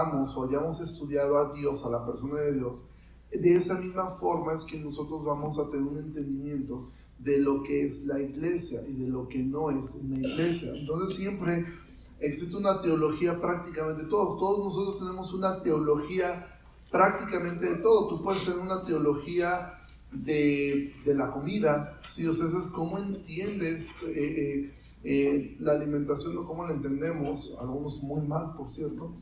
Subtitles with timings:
[0.00, 2.90] entendamos o hayamos estudiado a Dios, a la persona de Dios,
[3.30, 7.86] de esa misma forma es que nosotros vamos a tener un entendimiento de lo que
[7.86, 10.72] es la iglesia y de lo que no es una iglesia.
[10.74, 11.64] Entonces siempre
[12.18, 14.38] existe una teología prácticamente todos.
[14.38, 16.58] Todos nosotros tenemos una teología
[16.90, 18.08] prácticamente de todo.
[18.08, 19.74] Tú puedes tener una teología
[20.12, 26.36] de, de la comida, si o sea, es cómo entiendes eh, eh, eh, la alimentación
[26.36, 29.14] o cómo la entendemos, algunos muy mal, por cierto,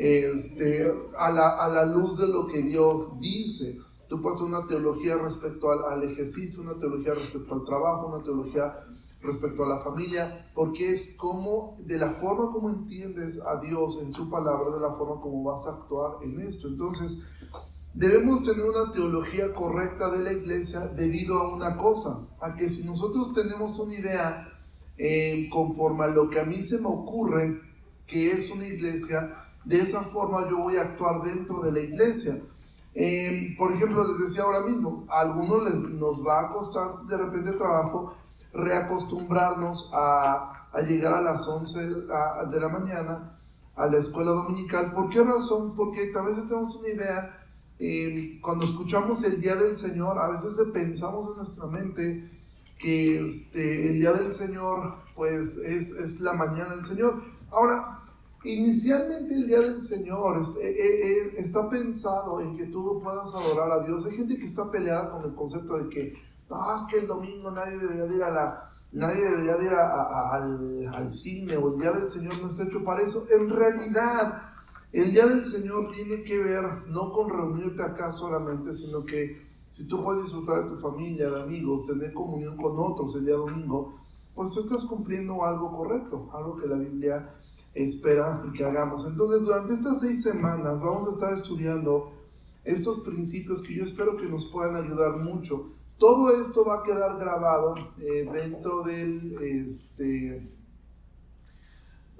[0.00, 0.82] este,
[1.18, 3.76] a, la, a la luz de lo que Dios dice.
[4.08, 8.72] Tú puedes una teología respecto al, al, ejercicio, una teología respecto al trabajo, una teología
[9.20, 14.14] respecto a la familia, porque es como, de la forma como entiendes a Dios en
[14.14, 16.68] su palabra, de la forma como vas a actuar en esto.
[16.68, 17.28] Entonces,
[17.92, 22.86] debemos tener una teología correcta de la iglesia debido a una cosa, a que si
[22.86, 24.48] nosotros tenemos una idea
[24.96, 27.60] eh, conforme a lo que a mí se me ocurre
[28.06, 32.34] que es una iglesia, de esa forma yo voy a actuar dentro de la iglesia.
[32.94, 37.16] Eh, por ejemplo, les decía ahora mismo, a algunos les, nos va a costar de
[37.16, 38.14] repente trabajo
[38.52, 43.36] reacostumbrarnos a, a llegar a las 11 de la mañana
[43.76, 44.92] a la escuela dominical.
[44.92, 45.74] ¿Por qué razón?
[45.74, 47.46] Porque tal vez tenemos una idea,
[47.78, 52.30] eh, cuando escuchamos el Día del Señor, a veces pensamos en nuestra mente
[52.78, 57.14] que este, el Día del Señor, pues es, es la mañana del Señor.
[57.50, 57.99] Ahora,
[58.42, 63.70] Inicialmente el día del Señor eh, eh, eh, está pensado en que tú puedas adorar
[63.70, 64.06] a Dios.
[64.06, 66.14] Hay gente que está peleada con el concepto de que,
[66.48, 66.56] no,
[66.90, 71.74] que el domingo nadie debería ir a la, nadie debería ir al, al, cine o
[71.74, 73.26] el día del Señor no está hecho para eso.
[73.30, 74.40] En realidad,
[74.90, 79.86] el día del Señor tiene que ver no con reunirte acá solamente, sino que si
[79.86, 84.00] tú puedes disfrutar de tu familia, de amigos, tener comunión con otros el día domingo,
[84.34, 87.34] pues tú estás cumpliendo algo correcto, algo que la Biblia
[87.74, 89.06] espera que hagamos.
[89.06, 92.12] Entonces, durante estas seis semanas vamos a estar estudiando
[92.64, 95.72] estos principios que yo espero que nos puedan ayudar mucho.
[95.98, 100.50] Todo esto va a quedar grabado eh, dentro del, este,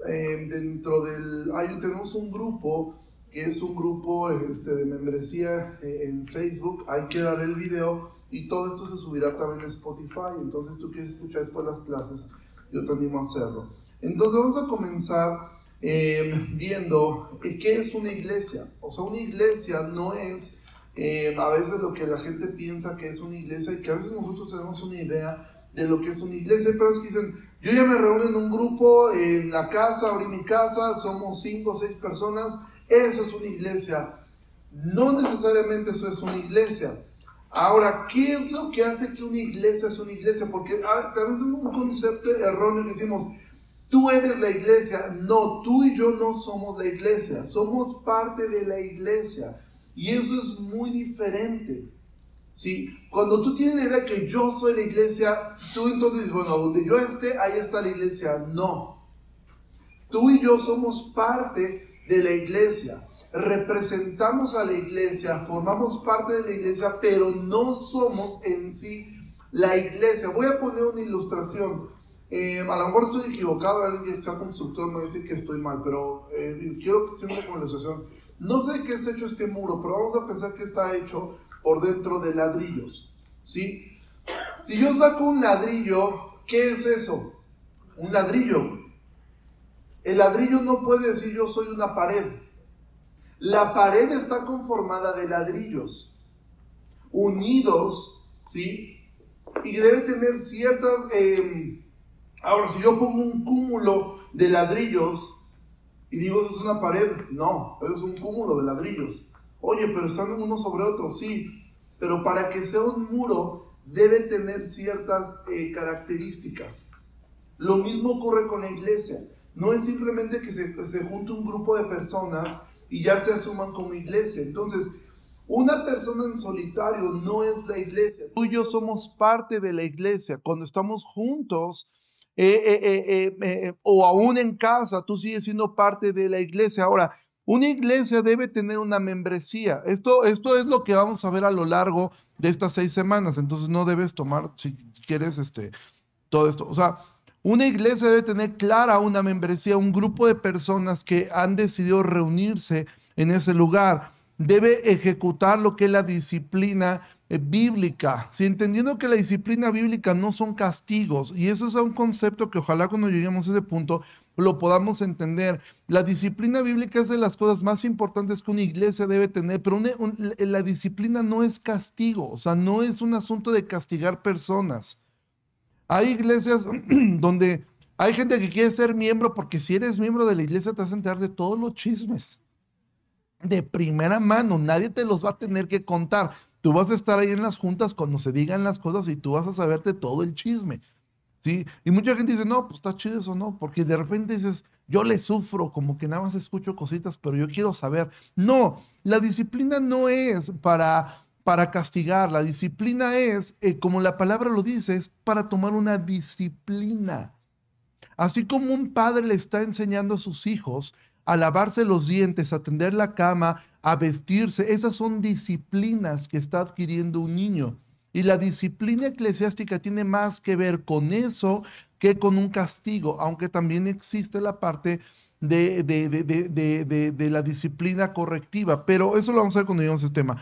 [0.07, 2.95] eh, dentro del, ahí tenemos un grupo
[3.31, 8.11] que es un grupo este, de membresía eh, en Facebook, hay que dar el video
[8.29, 12.29] y todo esto se subirá también a Spotify, entonces tú quieres escuchar después las clases,
[12.71, 13.80] yo te animo a hacerlo.
[14.01, 15.51] Entonces vamos a comenzar
[15.81, 18.61] eh, viendo eh, qué es una iglesia.
[18.81, 23.09] O sea, una iglesia no es eh, a veces lo que la gente piensa que
[23.09, 26.21] es una iglesia y que a veces nosotros tenemos una idea de lo que es
[26.21, 26.71] una iglesia.
[26.73, 30.31] Pero es que dicen, yo ya me reúno en un grupo en la casa, en
[30.31, 32.57] mi casa, somos cinco o seis personas,
[32.87, 34.07] eso es una iglesia.
[34.71, 36.91] No necesariamente eso es una iglesia.
[37.49, 40.47] Ahora, ¿qué es lo que hace que una iglesia sea una iglesia?
[40.49, 43.25] Porque ah, tal vez es un concepto erróneo que decimos,
[43.91, 45.15] tú eres la iglesia.
[45.21, 49.45] No, tú y yo no somos la iglesia, somos parte de la iglesia.
[49.93, 51.91] Y eso es muy diferente.
[52.53, 52.89] ¿Sí?
[53.11, 55.35] Cuando tú tienes la idea que yo soy la iglesia,
[55.73, 58.45] tú entonces bueno, donde yo esté, ahí está la iglesia.
[58.49, 59.09] No.
[60.09, 63.01] Tú y yo somos parte de la iglesia.
[63.33, 69.17] Representamos a la iglesia, formamos parte de la iglesia, pero no somos en sí
[69.51, 70.29] la iglesia.
[70.29, 72.00] Voy a poner una ilustración.
[72.33, 75.81] Eh, a lo mejor estoy equivocado, alguien que sea constructor me dice que estoy mal,
[75.83, 78.07] pero eh, quiero hacer una conversación.
[78.39, 81.81] No sé qué está hecho este muro, pero vamos a pensar que está hecho por
[81.81, 83.21] dentro de ladrillos.
[83.43, 83.99] ¿sí?
[84.61, 87.43] Si yo saco un ladrillo, ¿qué es eso?
[87.97, 88.79] Un ladrillo.
[90.05, 92.25] El ladrillo no puede decir yo soy una pared.
[93.39, 96.19] La pared está conformada de ladrillos
[97.11, 99.05] unidos, ¿sí?
[99.65, 101.11] Y debe tener ciertas...
[101.13, 101.70] Eh,
[102.43, 105.57] Ahora, si yo pongo un cúmulo de ladrillos
[106.09, 109.33] y digo, eso es una pared, no, eso es un cúmulo de ladrillos.
[109.61, 114.63] Oye, pero están uno sobre otro, sí, pero para que sea un muro debe tener
[114.63, 116.91] ciertas eh, características.
[117.57, 119.17] Lo mismo ocurre con la iglesia.
[119.53, 123.71] No es simplemente que se, se junte un grupo de personas y ya se asuman
[123.73, 124.41] como iglesia.
[124.41, 125.09] Entonces,
[125.47, 128.25] una persona en solitario no es la iglesia.
[128.33, 130.37] Tú y yo somos parte de la iglesia.
[130.37, 131.89] Cuando estamos juntos,
[132.43, 136.85] eh, eh, eh, o aún en casa, tú sigues siendo parte de la iglesia.
[136.85, 137.15] Ahora,
[137.45, 139.83] una iglesia debe tener una membresía.
[139.85, 143.37] Esto, esto es lo que vamos a ver a lo largo de estas seis semanas.
[143.37, 145.71] Entonces no debes tomar, si quieres, este,
[146.29, 146.67] todo esto.
[146.67, 146.97] O sea,
[147.43, 152.87] una iglesia debe tener clara una membresía, un grupo de personas que han decidido reunirse
[153.15, 154.11] en ese lugar.
[154.39, 157.01] Debe ejecutar lo que es la disciplina
[157.37, 162.49] bíblica, si entendiendo que la disciplina bíblica no son castigos, y eso es un concepto
[162.49, 164.01] que ojalá cuando lleguemos a ese punto
[164.37, 165.61] lo podamos entender.
[165.87, 169.79] La disciplina bíblica es de las cosas más importantes que una iglesia debe tener, pero
[170.39, 175.03] la disciplina no es castigo, o sea, no es un asunto de castigar personas.
[175.87, 176.65] Hay iglesias
[177.19, 177.65] donde
[177.97, 180.91] hay gente que quiere ser miembro porque si eres miembro de la iglesia te vas
[180.91, 182.41] a enterar de todos los chismes.
[183.43, 186.31] De primera mano, nadie te los va a tener que contar.
[186.61, 189.31] Tú vas a estar ahí en las juntas cuando se digan las cosas y tú
[189.31, 190.81] vas a saberte todo el chisme.
[191.39, 191.65] ¿Sí?
[191.83, 195.03] Y mucha gente dice, no, pues está chido eso, no, porque de repente dices, yo
[195.03, 198.11] le sufro, como que nada más escucho cositas, pero yo quiero saber.
[198.35, 204.51] No, la disciplina no es para, para castigar, la disciplina es, eh, como la palabra
[204.51, 207.33] lo dice, es para tomar una disciplina.
[208.17, 210.93] Así como un padre le está enseñando a sus hijos
[211.25, 214.73] a lavarse los dientes, a tender la cama, a vestirse.
[214.73, 217.77] Esas son disciplinas que está adquiriendo un niño.
[218.13, 221.63] Y la disciplina eclesiástica tiene más que ver con eso
[221.97, 224.99] que con un castigo, aunque también existe la parte
[225.39, 228.85] de, de, la disciplina correctiva.
[228.85, 230.35] Pero eso lo vamos a ver cuando lleguemos a este tema.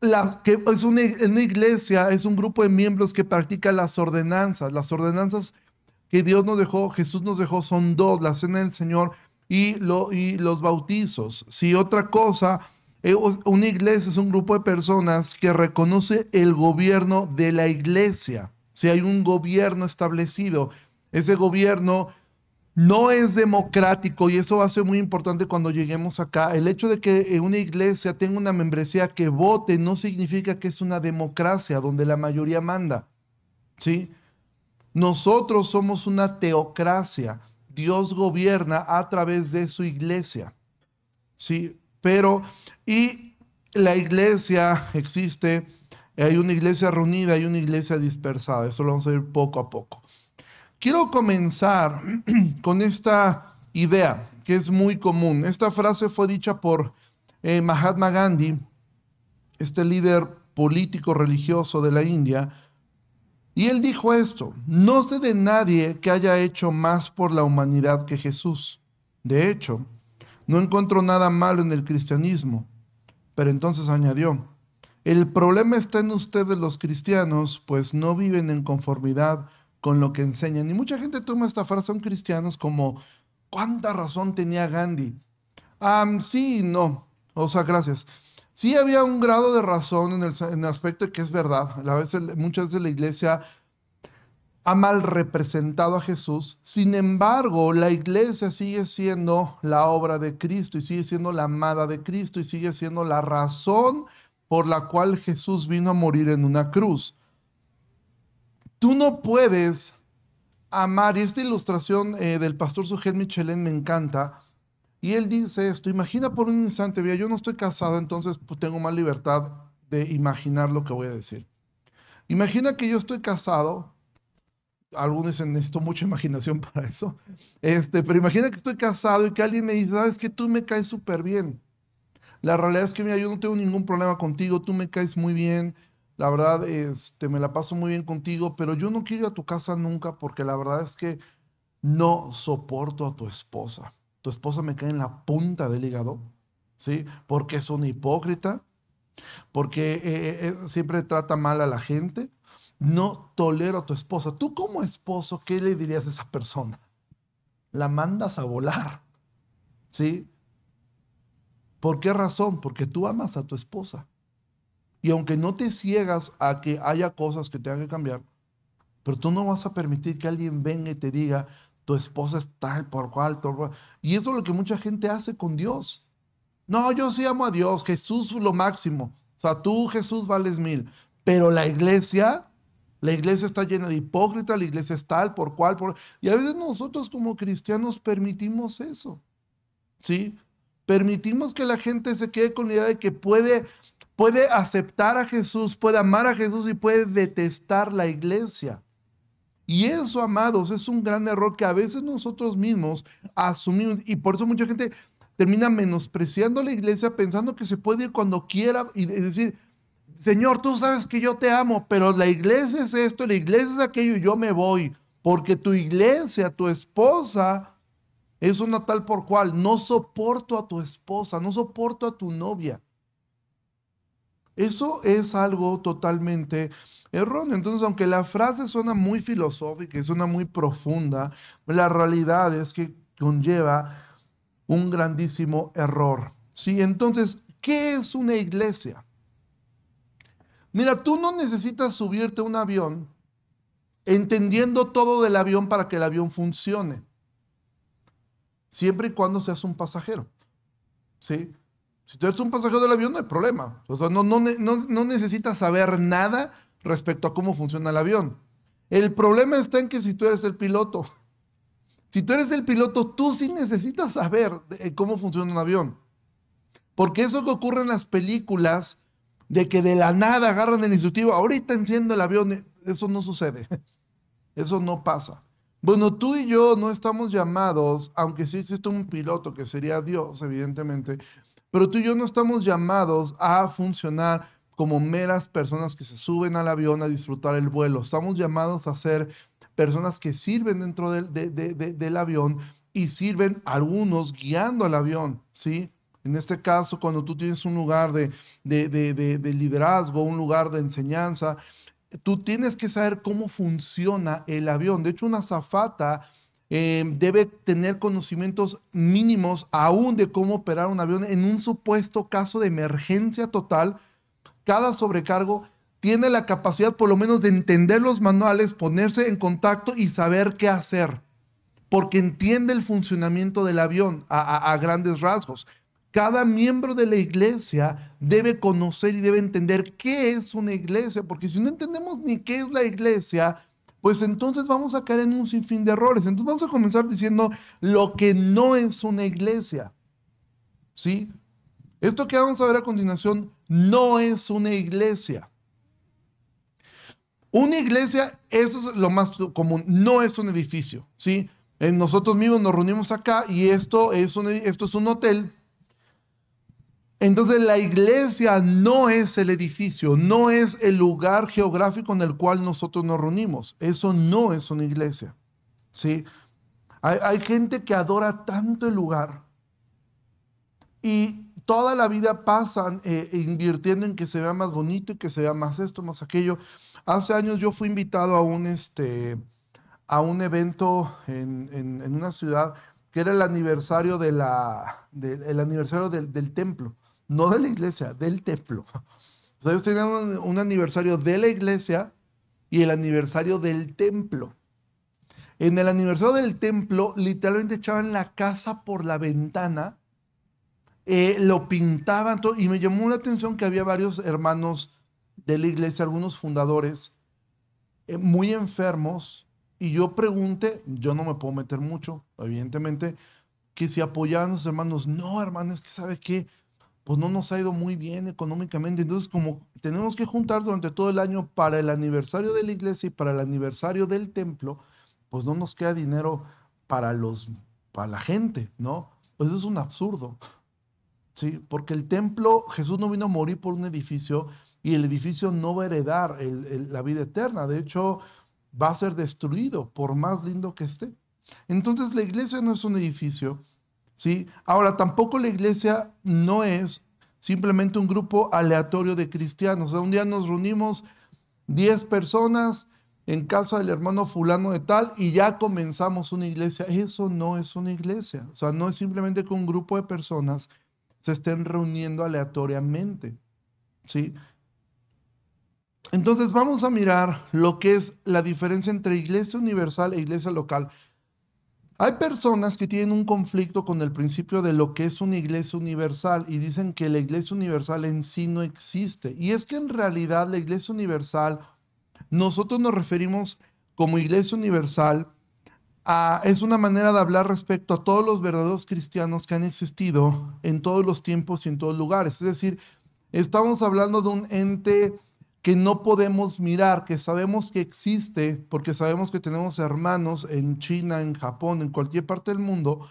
[0.00, 4.72] Las, que es una, una iglesia, es un grupo de miembros que practica las ordenanzas.
[4.72, 5.54] Las ordenanzas
[6.08, 9.12] que Dios nos dejó, Jesús nos dejó, son dos, la cena del Señor
[9.50, 11.44] y, lo, y los bautizos.
[11.48, 12.60] Si otra cosa,
[13.02, 18.52] eh, una iglesia es un grupo de personas que reconoce el gobierno de la iglesia.
[18.72, 20.70] Si hay un gobierno establecido,
[21.10, 22.08] ese gobierno
[22.76, 26.54] no es democrático y eso va a ser muy importante cuando lleguemos acá.
[26.54, 30.80] El hecho de que una iglesia tenga una membresía que vote no significa que es
[30.80, 33.08] una democracia donde la mayoría manda.
[33.78, 34.12] ¿Sí?
[34.94, 37.40] Nosotros somos una teocracia.
[37.80, 40.54] Dios gobierna a través de su iglesia.
[41.36, 42.42] Sí, pero,
[42.84, 43.34] y
[43.72, 45.66] la iglesia existe,
[46.16, 48.68] hay una iglesia reunida, hay una iglesia dispersada.
[48.68, 50.02] Eso lo vamos a ver poco a poco.
[50.78, 52.02] Quiero comenzar
[52.62, 55.44] con esta idea que es muy común.
[55.44, 56.92] Esta frase fue dicha por
[57.42, 58.58] eh, Mahatma Gandhi,
[59.58, 62.52] este líder político religioso de la India,
[63.60, 68.06] y él dijo esto, no sé de nadie que haya hecho más por la humanidad
[68.06, 68.80] que Jesús.
[69.22, 69.84] De hecho,
[70.46, 72.66] no encuentro nada malo en el cristianismo.
[73.34, 74.48] Pero entonces añadió,
[75.04, 79.50] el problema está en ustedes los cristianos, pues no viven en conformidad
[79.82, 80.70] con lo que enseñan.
[80.70, 82.98] Y mucha gente toma esta frase, son cristianos, como,
[83.50, 85.20] ¿cuánta razón tenía Gandhi?
[85.80, 87.06] Ah, sí, no.
[87.34, 88.06] O sea, gracias.
[88.52, 91.88] Sí había un grado de razón en el, aspecto de que es verdad.
[91.88, 93.42] A veces, muchas veces la iglesia
[94.64, 96.58] ha mal representado a Jesús.
[96.62, 101.86] Sin embargo, la iglesia sigue siendo la obra de Cristo y sigue siendo la amada
[101.86, 104.04] de Cristo y sigue siendo la razón
[104.48, 107.14] por la cual Jesús vino a morir en una cruz.
[108.78, 109.94] Tú no puedes
[110.70, 114.40] amar, y esta ilustración eh, del pastor Sujel Michelén me encanta,
[115.00, 118.78] y él dice esto, imagina por un instante, yo no estoy casado, entonces pues, tengo
[118.78, 119.50] más libertad
[119.88, 121.48] de imaginar lo que voy a decir.
[122.28, 123.94] Imagina que yo estoy casado,
[124.94, 127.16] algunos dicen, necesito mucha imaginación para eso,
[127.62, 130.64] este, pero imagina que estoy casado y que alguien me dice, sabes que tú me
[130.64, 131.60] caes súper bien.
[132.42, 135.34] La realidad es que mira, yo no tengo ningún problema contigo, tú me caes muy
[135.34, 135.74] bien,
[136.18, 139.34] la verdad, este, me la paso muy bien contigo, pero yo no quiero ir a
[139.34, 141.18] tu casa nunca porque la verdad es que
[141.80, 146.20] no soporto a tu esposa tu esposa me cae en la punta del hígado,
[146.76, 147.04] ¿sí?
[147.26, 148.62] Porque es una hipócrita,
[149.52, 152.30] porque eh, eh, eh, siempre trata mal a la gente.
[152.78, 154.36] No tolero a tu esposa.
[154.36, 156.80] Tú como esposo, ¿qué le dirías a esa persona?
[157.72, 159.02] La mandas a volar,
[159.90, 160.30] ¿sí?
[161.78, 162.60] ¿Por qué razón?
[162.60, 164.06] Porque tú amas a tu esposa.
[165.02, 168.22] Y aunque no te ciegas a que haya cosas que tengan que cambiar,
[169.02, 171.48] pero tú no vas a permitir que alguien venga y te diga,
[171.84, 173.40] tu esposa es tal por cual,
[174.02, 176.10] Y eso es lo que mucha gente hace con Dios.
[176.66, 179.12] No, yo sí amo a Dios, Jesús es lo máximo.
[179.36, 180.88] O sea, tú Jesús vales mil.
[181.24, 182.46] Pero la iglesia,
[183.00, 185.76] la iglesia está llena de hipócritas, la iglesia es tal por cual.
[185.76, 185.96] Por...
[186.20, 189.20] Y a veces nosotros como cristianos permitimos eso.
[190.00, 190.38] ¿Sí?
[190.86, 193.66] Permitimos que la gente se quede con la idea de que puede,
[194.14, 198.82] puede aceptar a Jesús, puede amar a Jesús y puede detestar la iglesia.
[199.70, 203.04] Y eso, amados, es un gran error que a veces nosotros mismos
[203.36, 204.00] asumimos.
[204.04, 204.90] Y por eso mucha gente
[205.36, 209.56] termina menospreciando la iglesia pensando que se puede ir cuando quiera y decir,
[210.18, 213.78] Señor, tú sabes que yo te amo, pero la iglesia es esto, la iglesia es
[213.78, 214.92] aquello y yo me voy.
[215.22, 217.72] Porque tu iglesia, tu esposa,
[218.40, 219.62] es una tal por cual.
[219.62, 222.80] No soporto a tu esposa, no soporto a tu novia.
[224.60, 226.70] Eso es algo totalmente
[227.12, 227.54] erróneo.
[227.54, 231.32] Entonces, aunque la frase suena muy filosófica y suena muy profunda,
[231.64, 233.96] la realidad es que conlleva
[234.66, 236.34] un grandísimo error.
[236.52, 236.82] ¿sí?
[236.82, 239.02] Entonces, ¿qué es una iglesia?
[240.72, 243.08] Mira, tú no necesitas subirte a un avión
[244.04, 247.02] entendiendo todo del avión para que el avión funcione,
[248.68, 250.26] siempre y cuando seas un pasajero.
[251.18, 251.50] ¿sí?
[252.10, 253.84] Si tú eres un pasajero del avión, no hay problema.
[253.86, 256.52] O sea, no, no, no, necesitas saber nada
[256.82, 258.36] respecto a cómo funciona el avión.
[258.88, 261.06] El problema está en que si tú eres el piloto,
[262.08, 264.50] si tú eres el piloto, tú sí necesitas saber
[264.96, 266.00] cómo funciona un avión.
[266.96, 269.02] Porque eso que ocurre en las películas,
[269.48, 273.68] de que de la nada agarran el instructivo, ahorita enciendo el avión, eso no sucede.
[274.56, 275.44] Eso no pasa.
[275.80, 280.42] Bueno, tú y yo no estamos llamados, aunque sí existe un piloto que sería Dios,
[280.42, 281.18] evidentemente,
[281.70, 286.56] pero tú y yo no estamos llamados a funcionar como meras personas que se suben
[286.56, 288.00] al avión a disfrutar el vuelo.
[288.00, 289.28] Estamos llamados a ser
[289.74, 292.58] personas que sirven dentro del, avión
[292.92, 295.92] y sirven algunos guiando al avión, ¿sí?
[296.24, 298.30] En este caso, cuando tú tienes un lugar de,
[298.64, 301.56] liderazgo, un lugar de enseñanza,
[302.22, 305.02] tú tienes que saber cómo funciona el avión.
[305.02, 306.22] De hecho, una zafata
[306.72, 312.60] eh, debe tener conocimientos mínimos aún de cómo operar un avión en un supuesto caso
[312.60, 313.96] de emergencia total.
[314.64, 315.64] Cada sobrecargo
[315.98, 320.56] tiene la capacidad por lo menos de entender los manuales, ponerse en contacto y saber
[320.56, 321.20] qué hacer,
[321.88, 325.66] porque entiende el funcionamiento del avión a grandes rasgos.
[326.12, 331.48] Cada miembro de la iglesia debe conocer y debe entender qué es una iglesia, porque
[331.48, 333.60] si no entendemos ni qué es la iglesia,
[334.00, 336.26] pues entonces vamos a caer en un sinfín de errores.
[336.26, 339.92] Entonces vamos a comenzar diciendo lo que no es una iglesia.
[340.94, 341.32] ¿Sí?
[342.00, 345.50] Esto que vamos a ver a continuación no es una iglesia.
[347.50, 351.50] Una iglesia, eso es lo más común, no es un edificio, ¿sí?
[351.80, 355.52] nosotros mismos nos reunimos acá y esto es un, esto es un hotel.
[357.20, 362.64] Entonces la iglesia no es el edificio, no es el lugar geográfico en el cual
[362.64, 363.76] nosotros nos reunimos.
[363.78, 365.36] Eso no es una iglesia.
[365.92, 366.24] ¿sí?
[367.02, 369.44] Hay, gente que adora tanto el lugar
[371.02, 375.28] y toda la vida pasan eh, invirtiendo en que se vea más bonito y que
[375.28, 376.56] se vea más esto, más aquello.
[377.04, 379.36] Hace años yo fui invitado a un, este,
[380.06, 382.72] a un evento en, una ciudad
[383.10, 386.96] que era el aniversario, de la, aniversario del templo
[387.30, 388.84] no de la iglesia, del templo.
[388.92, 390.08] O sea, ellos tenían
[390.42, 392.12] un, aniversario de la iglesia
[392.70, 394.56] y el aniversario del templo.
[395.60, 399.98] En el aniversario del templo, literalmente echaban la casa por la ventana,
[401.06, 405.00] eh, lo pintaban todo, y me llamó la atención que había varios hermanos
[405.36, 407.18] de la iglesia, algunos fundadores,
[408.08, 409.46] eh, muy enfermos,
[409.78, 413.16] y yo pregunté, yo no me puedo meter mucho, evidentemente,
[413.74, 416.48] que si apoyaban a los hermanos, no, hermanos, que sabe qué,
[417.10, 419.02] pues no nos ha ido muy bien económicamente.
[419.02, 423.08] Entonces, como tenemos que juntar durante todo el año para el aniversario de la iglesia
[423.08, 424.78] y para el aniversario del templo,
[425.28, 426.44] pues no nos queda dinero
[426.86, 427.50] para los
[427.90, 429.10] para la gente, ¿no?
[429.36, 430.38] Pues es un absurdo.
[431.34, 434.46] Sí, porque el templo, Jesús no vino a morir por un edificio
[434.80, 437.66] y el edificio no va a heredar la vida eterna.
[437.66, 438.20] De hecho,
[438.80, 441.12] va a ser destruido por más lindo que esté.
[441.66, 443.60] Entonces, la iglesia no es un edificio,
[444.20, 444.46] ¿sí?
[444.66, 447.06] Ahora, tampoco la iglesia no es
[447.38, 449.94] simplemente un grupo aleatorio de cristianos.
[449.94, 451.04] un día nos reunimos
[451.68, 452.88] 10 personas
[453.24, 456.84] en casa del hermano fulano de tal y ya comenzamos una iglesia.
[456.84, 458.46] Eso no es una iglesia.
[458.52, 460.68] O sea, no es simplemente que un grupo de personas
[461.20, 463.38] se estén reuniendo aleatoriamente.
[464.04, 464.34] ¿Sí?
[466.12, 470.90] Entonces vamos a mirar lo que es la diferencia entre iglesia universal e iglesia local.
[472.02, 475.78] Hay personas que tienen un conflicto con el principio de lo que es una iglesia
[475.78, 479.34] universal y dicen que la iglesia universal en sí no existe.
[479.38, 481.60] Y es que en realidad la iglesia universal,
[482.30, 483.60] nosotros nos referimos
[483.94, 485.28] como iglesia universal
[486.42, 490.80] es una manera de hablar respecto a todos los verdaderos cristianos que han existido en
[490.80, 492.40] todos los tiempos y en todos lugares.
[492.40, 492.80] Es decir,
[493.30, 495.20] estamos hablando de un ente
[495.62, 501.20] que no podemos mirar, que sabemos que existe, porque sabemos que tenemos hermanos en China,
[501.20, 503.06] en Japón, en cualquier parte del mundo,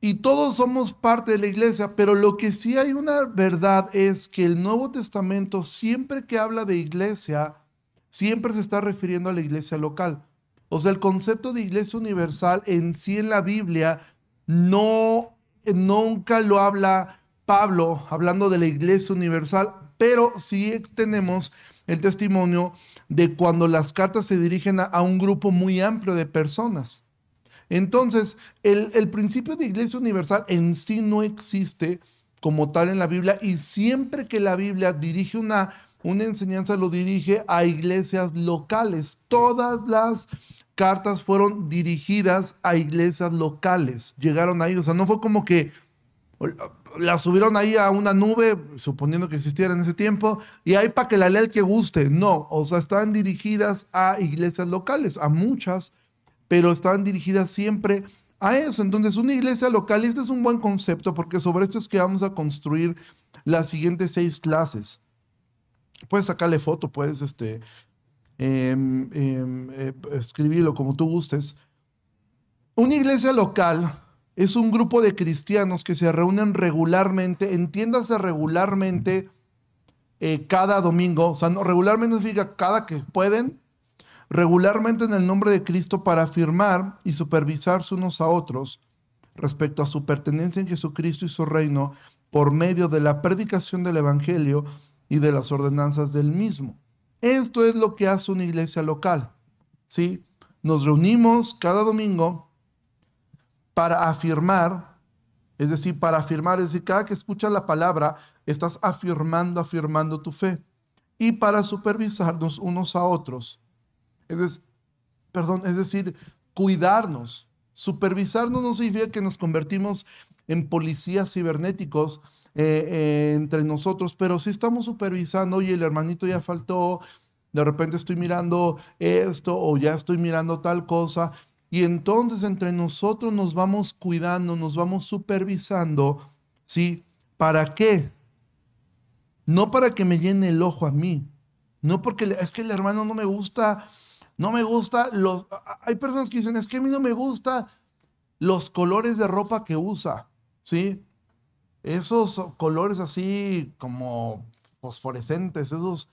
[0.00, 4.28] y todos somos parte de la iglesia, pero lo que sí hay una verdad es
[4.28, 7.56] que el Nuevo Testamento, siempre que habla de iglesia,
[8.08, 10.24] siempre se está refiriendo a la iglesia local.
[10.68, 14.00] O sea, el concepto de iglesia universal en sí en la Biblia
[14.46, 21.52] no nunca lo habla Pablo hablando de la iglesia universal, pero sí tenemos
[21.86, 22.72] el testimonio
[23.08, 27.02] de cuando las cartas se dirigen a, un grupo muy amplio de personas.
[27.68, 32.00] Entonces, el, el principio de iglesia universal en sí no existe
[32.40, 36.88] como tal en la Biblia y siempre que la Biblia dirige una, una enseñanza lo
[36.88, 39.18] dirige a iglesias locales.
[39.28, 40.28] Todas las
[40.74, 45.72] cartas fueron dirigidas a iglesias locales, llegaron ahí, o sea, no fue como que
[46.98, 51.08] la subieron ahí a una nube, suponiendo que existiera en ese tiempo, y ahí para
[51.08, 52.10] que la lea el que guste.
[52.10, 55.92] No, o sea, estaban dirigidas a iglesias locales, a muchas,
[56.48, 58.04] pero estaban dirigidas siempre
[58.40, 58.82] a eso.
[58.82, 62.22] Entonces, una iglesia local, este es un buen concepto, porque sobre esto es que vamos
[62.22, 62.96] a construir
[63.44, 65.00] las siguientes seis clases.
[66.08, 67.60] Puedes sacarle foto, puedes este,
[68.38, 71.56] em, em, eh, escribirlo como tú gustes.
[72.74, 74.07] Una iglesia local
[74.38, 79.28] es un grupo de cristianos que se reúnen regularmente, entiéndase regularmente
[80.20, 83.60] eh, cada domingo, o sea, no, regularmente significa cada que pueden,
[84.30, 88.80] regularmente en el nombre de Cristo para afirmar y supervisarse unos a otros
[89.34, 91.94] respecto a su pertenencia en Jesucristo y su reino
[92.30, 94.64] por medio de la predicación del Evangelio
[95.08, 96.78] y de las ordenanzas del mismo.
[97.22, 99.32] Esto es lo que hace una iglesia local.
[99.88, 100.24] ¿sí?
[100.62, 102.47] Nos reunimos cada domingo
[103.78, 104.98] para afirmar,
[105.56, 110.32] es decir, para afirmar, es decir, cada que escuchas la palabra, estás afirmando, afirmando tu
[110.32, 110.60] fe.
[111.16, 113.60] Y para supervisarnos unos a otros.
[114.26, 114.62] Es
[115.30, 116.12] perdón, es decir,
[116.54, 117.46] cuidarnos.
[117.72, 120.06] Supervisarnos no significa que nos convertimos
[120.48, 122.20] en policías cibernéticos
[122.56, 126.98] eh, eh, entre nosotros, pero si estamos supervisando, oye, el hermanito ya faltó,
[127.52, 131.30] de repente estoy mirando esto o ya estoy mirando tal cosa,
[131.70, 136.32] y entonces entre nosotros nos vamos cuidando, nos vamos supervisando,
[136.64, 137.04] ¿sí?
[137.36, 138.10] ¿Para qué?
[139.44, 141.26] No para que me llene el ojo a mí,
[141.82, 143.88] no porque es que el hermano no me gusta,
[144.36, 145.46] no me gusta los...
[145.82, 147.68] Hay personas que dicen, es que a mí no me gusta
[148.38, 150.28] los colores de ropa que usa,
[150.62, 151.04] ¿sí?
[151.82, 154.44] Esos colores así como
[154.80, 156.08] fosforescentes, esos,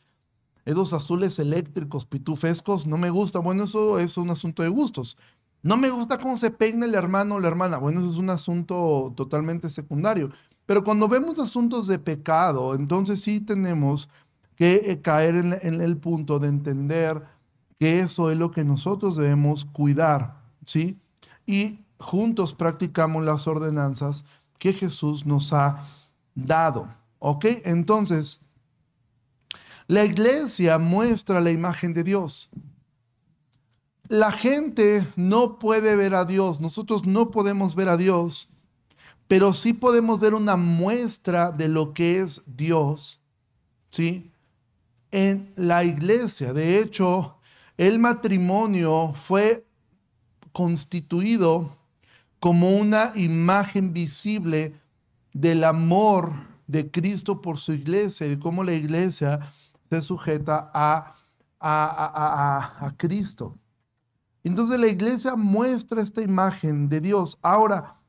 [0.66, 3.40] esos azules eléctricos, pitufescos, no me gusta.
[3.40, 5.18] Bueno, eso es un asunto de gustos.
[5.66, 7.78] No me gusta cómo se peina el hermano o la hermana.
[7.78, 10.30] Bueno, eso es un asunto totalmente secundario.
[10.68, 14.08] Pero cuando vemos asuntos de pecado, entonces sí tenemos
[14.56, 17.20] que eh, caer en, el punto de entender
[17.80, 21.00] que eso es lo que nosotros debemos cuidar, ¿sí?
[21.48, 24.28] Y juntos practicamos las ordenanzas
[24.60, 25.84] que Jesús nos ha
[26.36, 27.44] dado, ¿ok?
[27.64, 28.52] Entonces,
[29.88, 32.52] la iglesia muestra la imagen de Dios
[34.08, 38.50] la gente no puede ver a Dios, nosotros no podemos ver a Dios,
[39.28, 43.20] pero sí podemos ver una muestra de lo que es Dios,
[43.90, 44.32] ¿sí?
[45.12, 46.54] En la iglesia.
[46.54, 47.38] De hecho,
[47.78, 49.66] el matrimonio fue
[50.52, 51.76] constituido
[52.40, 54.76] como una imagen visible
[55.34, 59.40] del amor de Cristo por su iglesia y cómo la iglesia
[59.90, 61.16] se sujeta a,
[61.60, 63.58] a, a, a Cristo.
[64.46, 67.40] Entonces la iglesia muestra esta imagen de Dios.
[67.42, 68.00] Ahora,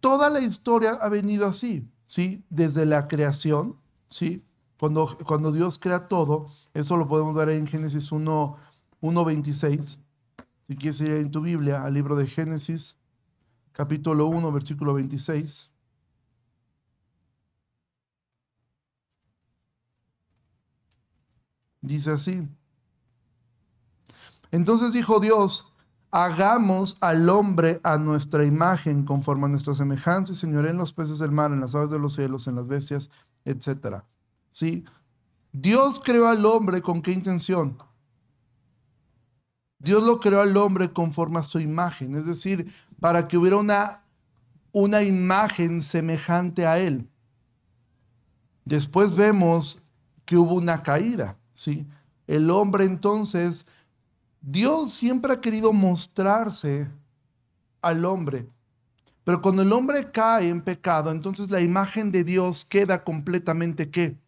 [0.00, 2.44] toda la historia ha venido así, ¿sí?
[2.50, 4.44] Desde la creación, ¿sí?
[4.80, 8.56] Cuando, cuando Dios crea todo, eso lo podemos ver en Génesis 1,
[9.00, 10.00] 1.26.
[10.66, 12.98] Si quieres ir en tu Biblia, al libro de Génesis,
[13.70, 15.70] capítulo 1, versículo 26.
[21.80, 22.48] Dice así.
[24.54, 25.72] Entonces dijo Dios,
[26.12, 31.32] hagamos al hombre a nuestra imagen, conforme a nuestra semejanza, Señor, en los peces del
[31.32, 33.10] mar, en las aves de los cielos, en las bestias,
[33.44, 34.04] etc.
[34.52, 34.84] ¿Sí?
[35.50, 37.76] Dios creó al hombre con qué intención?
[39.80, 44.04] Dios lo creó al hombre conforme a su imagen, es decir, para que hubiera una,
[44.70, 47.10] una imagen semejante a él.
[48.64, 49.82] Después vemos
[50.24, 51.88] que hubo una caída, ¿sí?
[52.28, 53.66] El hombre entonces
[54.46, 56.90] Dios siempre ha querido mostrarse
[57.80, 58.46] al hombre.
[59.24, 64.18] Pero cuando el hombre cae en pecado, entonces la imagen de Dios queda completamente ¿qué?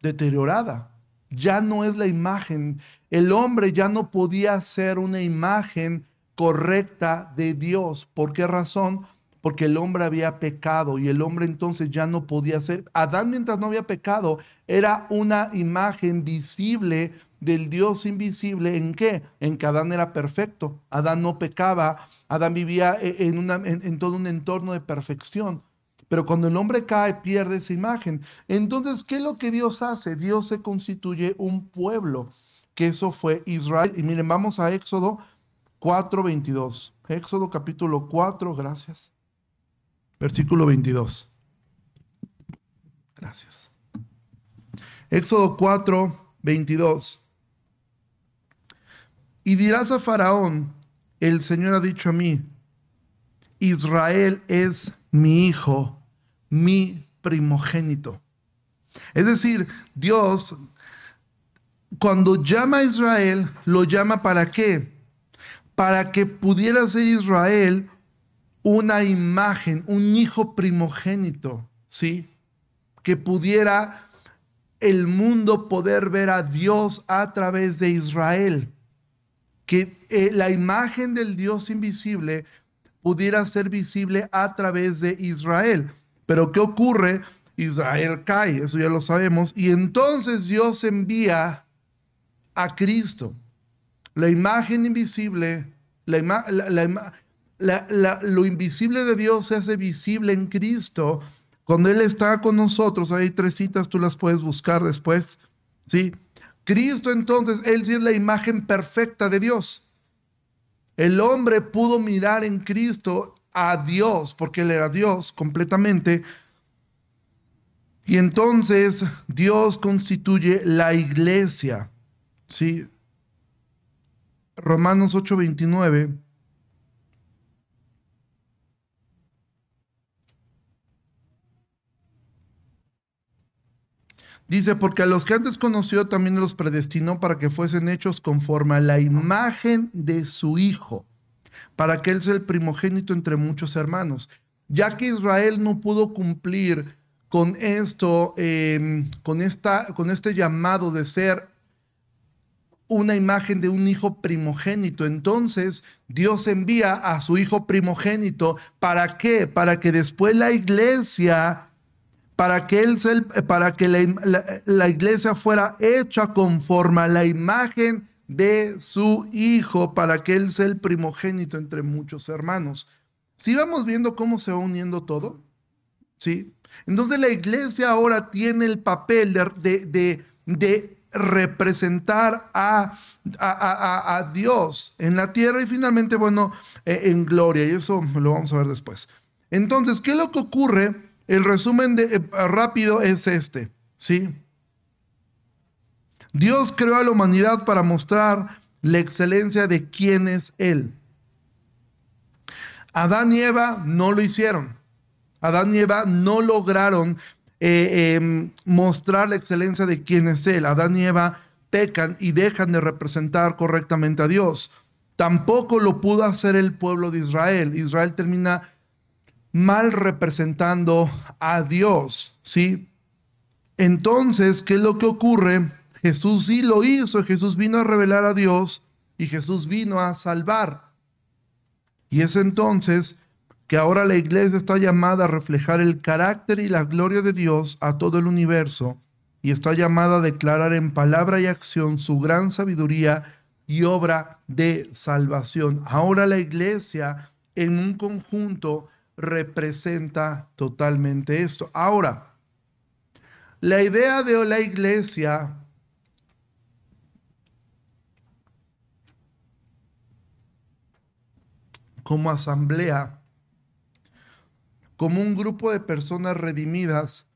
[0.00, 0.90] Deteriorada.
[1.28, 2.80] Ya no es la imagen.
[3.10, 8.08] El hombre ya no podía ser una imagen correcta de Dios.
[8.14, 9.04] ¿Por qué razón?
[9.42, 12.86] Porque el hombre había pecado y el hombre entonces ya no podía ser.
[12.94, 19.22] Adán mientras no había pecado era una imagen visible del Dios invisible, ¿en qué?
[19.40, 24.72] En que Adán era perfecto, Adán no pecaba, Adán vivía e, en, todo un entorno
[24.72, 25.62] de perfección.
[26.08, 28.22] Pero cuando el hombre cae, pierde esa imagen.
[28.48, 30.16] Entonces, ¿qué es lo que Dios hace?
[30.16, 32.30] Dios se constituye un pueblo,
[32.74, 33.92] que eso fue Israel.
[33.94, 35.18] Y miren, vamos a Éxodo
[35.78, 36.94] 4, 22.
[37.08, 39.12] Éxodo capítulo 4, gracias.
[40.18, 41.30] Versículo 22.
[43.16, 43.70] Gracias.
[45.10, 47.27] Éxodo 4, 22.
[49.48, 50.74] Y dirás a Faraón,
[51.20, 52.42] el Señor ha dicho a mí,
[53.58, 55.98] Israel es mi hijo,
[56.50, 58.20] mi primogénito.
[59.14, 60.54] Es decir, Dios,
[61.98, 64.92] cuando llama a Israel, lo llama para qué?
[65.74, 67.88] Para que pudiera ser Israel
[68.62, 72.36] una imagen, un hijo primogénito, ¿sí?
[73.02, 74.10] Que pudiera
[74.78, 78.74] el mundo poder ver a Dios a través de Israel.
[79.68, 82.46] Que eh, la imagen del Dios invisible
[83.02, 85.92] pudiera ser visible a través de Israel.
[86.24, 87.20] Pero ¿qué ocurre?
[87.58, 91.66] Israel cae, eso ya lo sabemos, y entonces Dios envía
[92.54, 93.34] a Cristo.
[94.14, 95.66] La imagen invisible,
[97.58, 101.20] lo invisible de Dios se hace visible en Cristo
[101.64, 103.12] cuando Él está con nosotros.
[103.12, 105.38] Hay tres citas, tú las puedes buscar después.
[105.86, 106.12] ¿sí?
[106.68, 109.94] Cristo entonces, Él sí es la imagen perfecta de Dios.
[110.98, 116.24] El hombre pudo mirar en Cristo a Dios, porque Él era Dios completamente.
[118.04, 121.90] Y entonces Dios constituye la iglesia.
[122.50, 122.86] ¿sí?
[124.54, 126.18] Romanos 8:29.
[134.48, 138.76] Dice, porque a los que antes conoció también los predestinó para que fuesen hechos conforme
[138.76, 141.04] a la imagen de su Hijo,
[141.76, 144.30] para que Él sea el primogénito entre muchos hermanos.
[144.68, 146.96] Ya que Israel no pudo cumplir
[147.28, 151.46] con esto, em, con, esta, con este llamado de ser
[152.88, 155.04] una imagen de un hijo primogénito.
[155.04, 158.56] Entonces Dios envía a su hijo primogénito.
[158.78, 159.46] ¿Para qué?
[159.46, 161.67] Para que después la iglesia
[162.38, 162.98] para que, él
[163.48, 170.36] para que la, iglesia fuera hecha conforme a la imagen de su Hijo, para que
[170.36, 172.86] Él sea el primogénito entre muchos hermanos.
[173.34, 175.42] Si vamos viendo cómo se va uniendo todo,
[176.18, 176.54] ¿sí?
[176.86, 182.96] Entonces la iglesia ahora tiene el papel de, de, representar a,
[183.40, 186.52] a, Dios en la tierra y finalmente, bueno,
[186.84, 187.64] eh, en gloria.
[187.64, 189.08] Y eso lo vamos a ver después.
[189.50, 191.07] Entonces, ¿qué es lo que ocurre?
[191.28, 194.34] El resumen eh, rápido es este, ¿sí?
[196.32, 200.92] Dios creó a la humanidad para mostrar la excelencia de quién es Él.
[202.92, 204.76] Adán y Eva no lo hicieron.
[205.40, 207.18] Adán y Eva no lograron
[207.60, 210.64] eh, em, mostrar la excelencia de quién es Él.
[210.64, 214.70] Adán y Eva pecan y dejan de representar correctamente a Dios.
[215.16, 217.74] Tampoco lo pudo hacer el pueblo de Israel.
[217.74, 218.72] Israel termina
[219.52, 222.88] mal representando a Dios, ¿sí?
[223.76, 225.70] Entonces, ¿qué es lo que ocurre?
[226.02, 228.84] Jesús sí lo hizo, Jesús vino a revelar a Dios
[229.16, 230.92] y Jesús vino a salvar.
[232.10, 233.22] Y es entonces
[233.66, 237.76] que ahora la iglesia está llamada a reflejar el carácter y la gloria de Dios
[237.80, 238.98] a todo el universo
[239.42, 244.88] y está llamada a declarar en palabra y acción su gran sabiduría y obra de
[244.92, 245.82] salvación.
[245.86, 251.68] Ahora la iglesia en un conjunto representa totalmente esto.
[251.74, 252.34] Ahora,
[253.60, 255.56] la idea de la iglesia
[262.04, 263.20] como asamblea,
[264.96, 267.26] como un grupo de personas redimidas,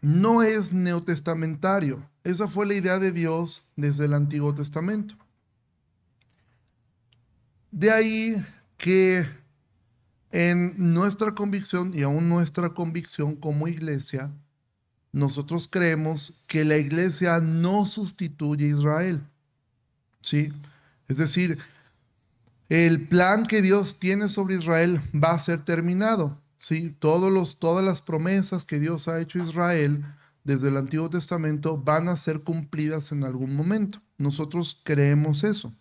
[0.00, 2.06] no es neotestamentario.
[2.24, 5.14] Esa fue la idea de Dios desde el Antiguo Testamento.
[7.70, 8.44] De ahí
[8.76, 9.41] que
[10.32, 14.32] en nuestra convicción y aún nuestra convicción como iglesia,
[15.12, 19.22] nosotros creemos que la iglesia no sustituye a Israel.
[20.22, 20.50] ¿Sí?
[21.06, 21.58] Es decir,
[22.70, 26.40] el plan que Dios tiene sobre Israel va a ser terminado.
[26.56, 26.96] ¿Sí?
[26.98, 30.02] Todos los, todas las promesas que Dios ha hecho a Israel
[30.44, 34.00] desde el Antiguo Testamento van a ser cumplidas en algún momento.
[34.16, 35.72] Nosotros creemos eso.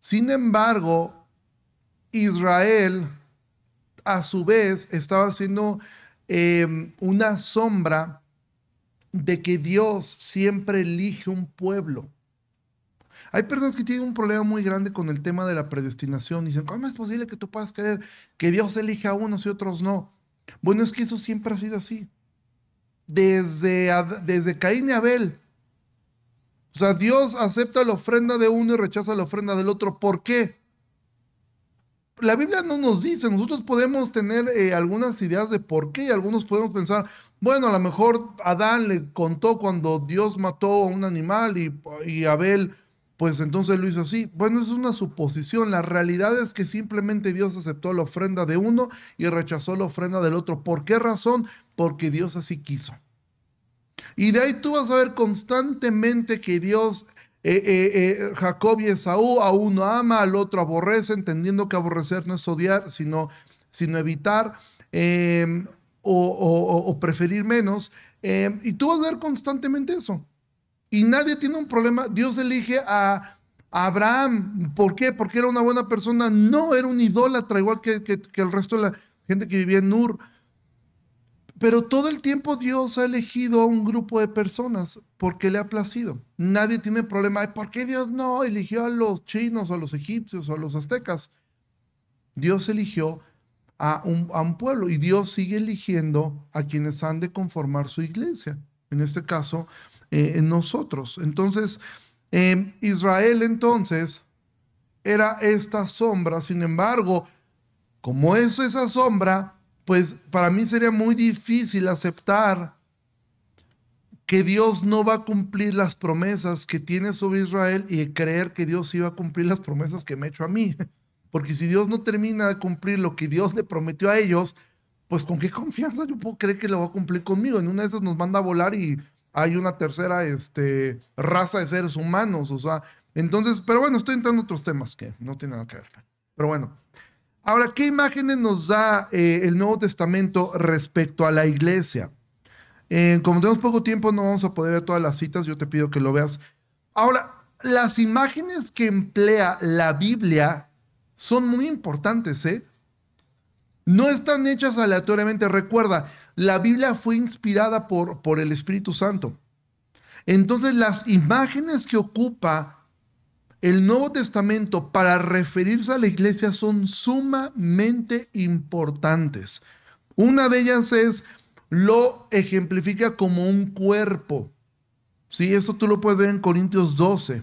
[0.00, 1.14] Sin embargo,
[2.10, 3.06] Israel
[4.04, 5.78] a su vez estaba siendo
[6.28, 8.22] em, una sombra
[9.12, 12.08] de que Dios siempre elige un pueblo.
[13.32, 16.46] Hay personas que tienen un problema muy grande con el tema de la predestinación.
[16.46, 18.00] Dicen, ¿cómo es posible que tú puedas creer
[18.36, 20.12] que Dios elige a unos y otros no?
[20.62, 22.08] Bueno, es que eso siempre ha sido así.
[23.06, 23.90] Desde,
[24.24, 25.36] desde Caín y Abel,
[26.74, 29.98] O sea, Dios acepta la ofrenda de uno y rechaza la ofrenda del otro.
[29.98, 30.59] ¿Por qué?
[32.22, 36.10] La Biblia no nos dice, nosotros podemos tener eh, algunas ideas de por qué y
[36.10, 37.04] algunos podemos pensar,
[37.40, 41.72] bueno, a lo mejor Adán le contó cuando Dios mató a un animal y,
[42.06, 42.74] y Abel
[43.20, 44.32] pues entonces lo hizo así.
[44.34, 45.70] Bueno, es una suposición.
[45.70, 50.22] La realidad es que simplemente Dios aceptó la ofrenda de uno y rechazó la ofrenda
[50.22, 50.64] del otro.
[50.64, 51.46] ¿Por qué razón?
[51.76, 52.94] Porque Dios así quiso.
[54.16, 57.04] Y de ahí tú vas a ver constantemente que Dios,
[57.42, 62.26] eh, eh, eh, Jacob y Esaú, a uno ama, al otro aborrece, entendiendo que aborrecer
[62.26, 63.30] no es odiar, sino,
[63.70, 64.58] sino evitar
[64.92, 65.66] em,
[66.02, 67.92] o, preferir menos.
[68.22, 70.24] Em, y tú vas a ver constantemente eso.
[70.90, 72.08] Y nadie tiene un problema.
[72.08, 73.38] Dios elige a
[73.70, 74.74] Abraham.
[74.74, 75.12] ¿Por qué?
[75.12, 76.28] Porque era una buena persona.
[76.28, 78.02] No, era un idólatra, igual que,
[78.34, 78.92] el resto de la
[79.26, 80.18] gente que vivía en Ur.
[81.60, 85.68] Pero todo el tiempo Dios ha elegido a un grupo de personas porque le ha
[85.68, 86.18] placido.
[86.38, 87.52] Nadie tiene problema.
[87.52, 91.32] ¿Por qué Dios no eligió a los chinos, a los egipcios, a los aztecas?
[92.34, 93.20] Dios eligió
[93.76, 98.00] a un, a un pueblo y Dios sigue eligiendo a quienes han de conformar su
[98.00, 98.58] iglesia.
[98.88, 99.68] En este caso,
[100.10, 101.20] eh, en nosotros.
[101.22, 101.78] Entonces,
[102.32, 104.22] eh, Israel entonces
[105.04, 107.28] era esta sombra, sin embargo,
[108.00, 112.76] como es esa sombra, pues para mí sería muy difícil aceptar
[114.26, 118.66] que Dios no va a cumplir las promesas que tiene sobre Israel y creer que
[118.66, 120.76] Dios iba a cumplir las promesas que me ha hecho a mí.
[121.30, 124.54] Porque si Dios no termina de cumplir lo que Dios le prometió a ellos,
[125.08, 127.58] pues con qué confianza yo puedo creer que lo va a cumplir conmigo.
[127.58, 128.96] En una de esas nos manda a volar y
[129.32, 132.82] hay una tercera este, raza de seres humanos, o sea,
[133.14, 135.88] entonces, pero bueno, estoy entrando en otros temas que no tienen nada que ver.
[136.36, 136.76] Pero bueno,
[137.42, 142.10] ahora, ¿qué imágenes nos da eh, el Nuevo Testamento respecto a la iglesia?
[142.88, 145.66] Eh, como tenemos poco tiempo, no vamos a poder ver todas las citas, yo te
[145.66, 146.40] pido que lo veas.
[146.94, 150.68] Ahora, las imágenes que emplea la Biblia
[151.16, 152.64] son muy importantes, ¿eh?
[153.84, 155.48] No están hechas aleatoriamente.
[155.48, 159.36] Recuerda, la Biblia fue inspirada por, por el Espíritu Santo.
[160.26, 162.79] Entonces las imágenes que ocupa
[163.62, 169.62] el Nuevo Testamento para referirse a la iglesia son sumamente importantes.
[170.16, 171.24] Una de ellas es,
[171.68, 174.50] lo ejemplifica como un cuerpo.
[175.28, 177.42] Sí, esto tú lo puedes ver en Corintios 12.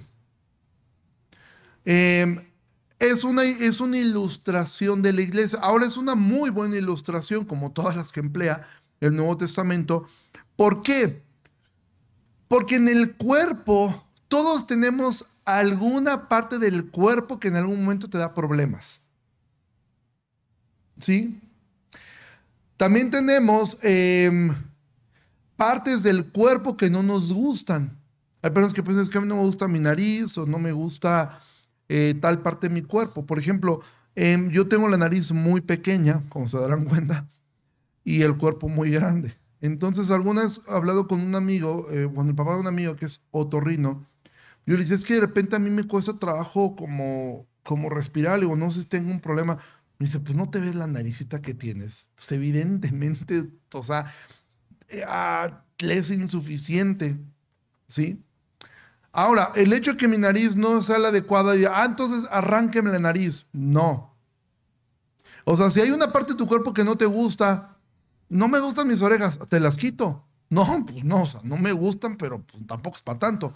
[1.85, 2.41] Em,
[2.99, 5.59] es, una, es una ilustración de la iglesia.
[5.61, 8.67] Ahora es una muy buena ilustración, como todas las que emplea,
[8.99, 10.07] el Nuevo Testamento.
[10.55, 11.21] ¿Por qué?
[12.47, 18.17] Porque en el cuerpo todos tenemos alguna parte del cuerpo que en algún momento te
[18.17, 19.07] da problemas.
[20.99, 21.41] ¿Sí?
[22.75, 24.53] También tenemos em,
[25.55, 27.97] partes del cuerpo que no nos gustan.
[28.41, 30.73] Hay personas que piensan que a mí no me gusta mi nariz o no me
[30.73, 31.39] gusta
[31.87, 33.25] eh, tal parte de mi cuerpo.
[33.25, 33.79] Por ejemplo,
[34.15, 37.25] em, yo tengo la nariz muy pequeña, como se darán cuenta
[38.03, 39.33] y el cuerpo muy grande.
[39.61, 43.05] Entonces, algunas he hablado con un amigo, eh, con el papá de un amigo que
[43.05, 44.05] es otorrino.
[44.67, 48.37] Yo le dije, es que de repente a mí me cuesta trabajo como, como respirar.
[48.37, 49.57] Le digo, no sé si tengo un problema.
[49.97, 52.09] Me dice, pues no te ves la naricita que tienes.
[52.15, 54.13] Pues evidentemente, o sea,
[54.89, 57.17] eh, ah, es insuficiente.
[57.87, 58.25] ¿Sí?
[59.13, 62.99] Ahora, el hecho de que mi nariz no sea la adecuada, ah, entonces arránqueme la
[62.99, 63.45] nariz.
[63.53, 64.13] No.
[65.45, 67.77] O sea, si hay una parte de tu cuerpo que no te gusta,
[68.27, 70.27] no me gustan mis orejas, te las quito.
[70.49, 73.53] No, pues no, o sea, no me gustan, pero pues, tampoco es para tanto.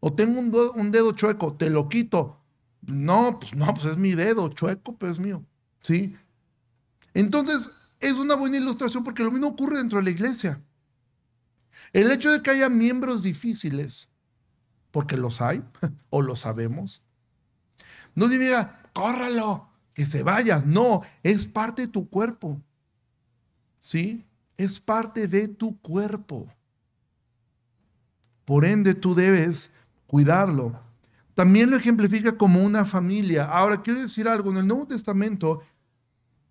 [0.00, 2.40] O tengo un, dedo chueco, te lo quito.
[2.82, 5.44] No, pues no, pues es mi dedo chueco, pero es mío.
[5.82, 6.16] ¿Sí?
[7.14, 10.62] Entonces, es una buena ilustración porque lo mismo ocurre dentro de la iglesia.
[11.92, 14.10] El hecho de que haya miembros difíciles,
[14.90, 15.64] porque los hay,
[16.10, 17.02] o lo sabemos,
[18.14, 20.62] no diga, córralo, que se vaya.
[20.64, 22.60] No, es parte de tu cuerpo.
[23.86, 24.26] ¿sí?
[24.56, 26.52] Es parte de tu cuerpo.
[28.44, 29.70] Por ende, tú debes
[30.06, 30.78] cuidarlo.
[31.34, 33.44] También lo ejemplifica como una familia.
[33.44, 35.62] Ahora, quiero decir algo, en el Nuevo Testamento,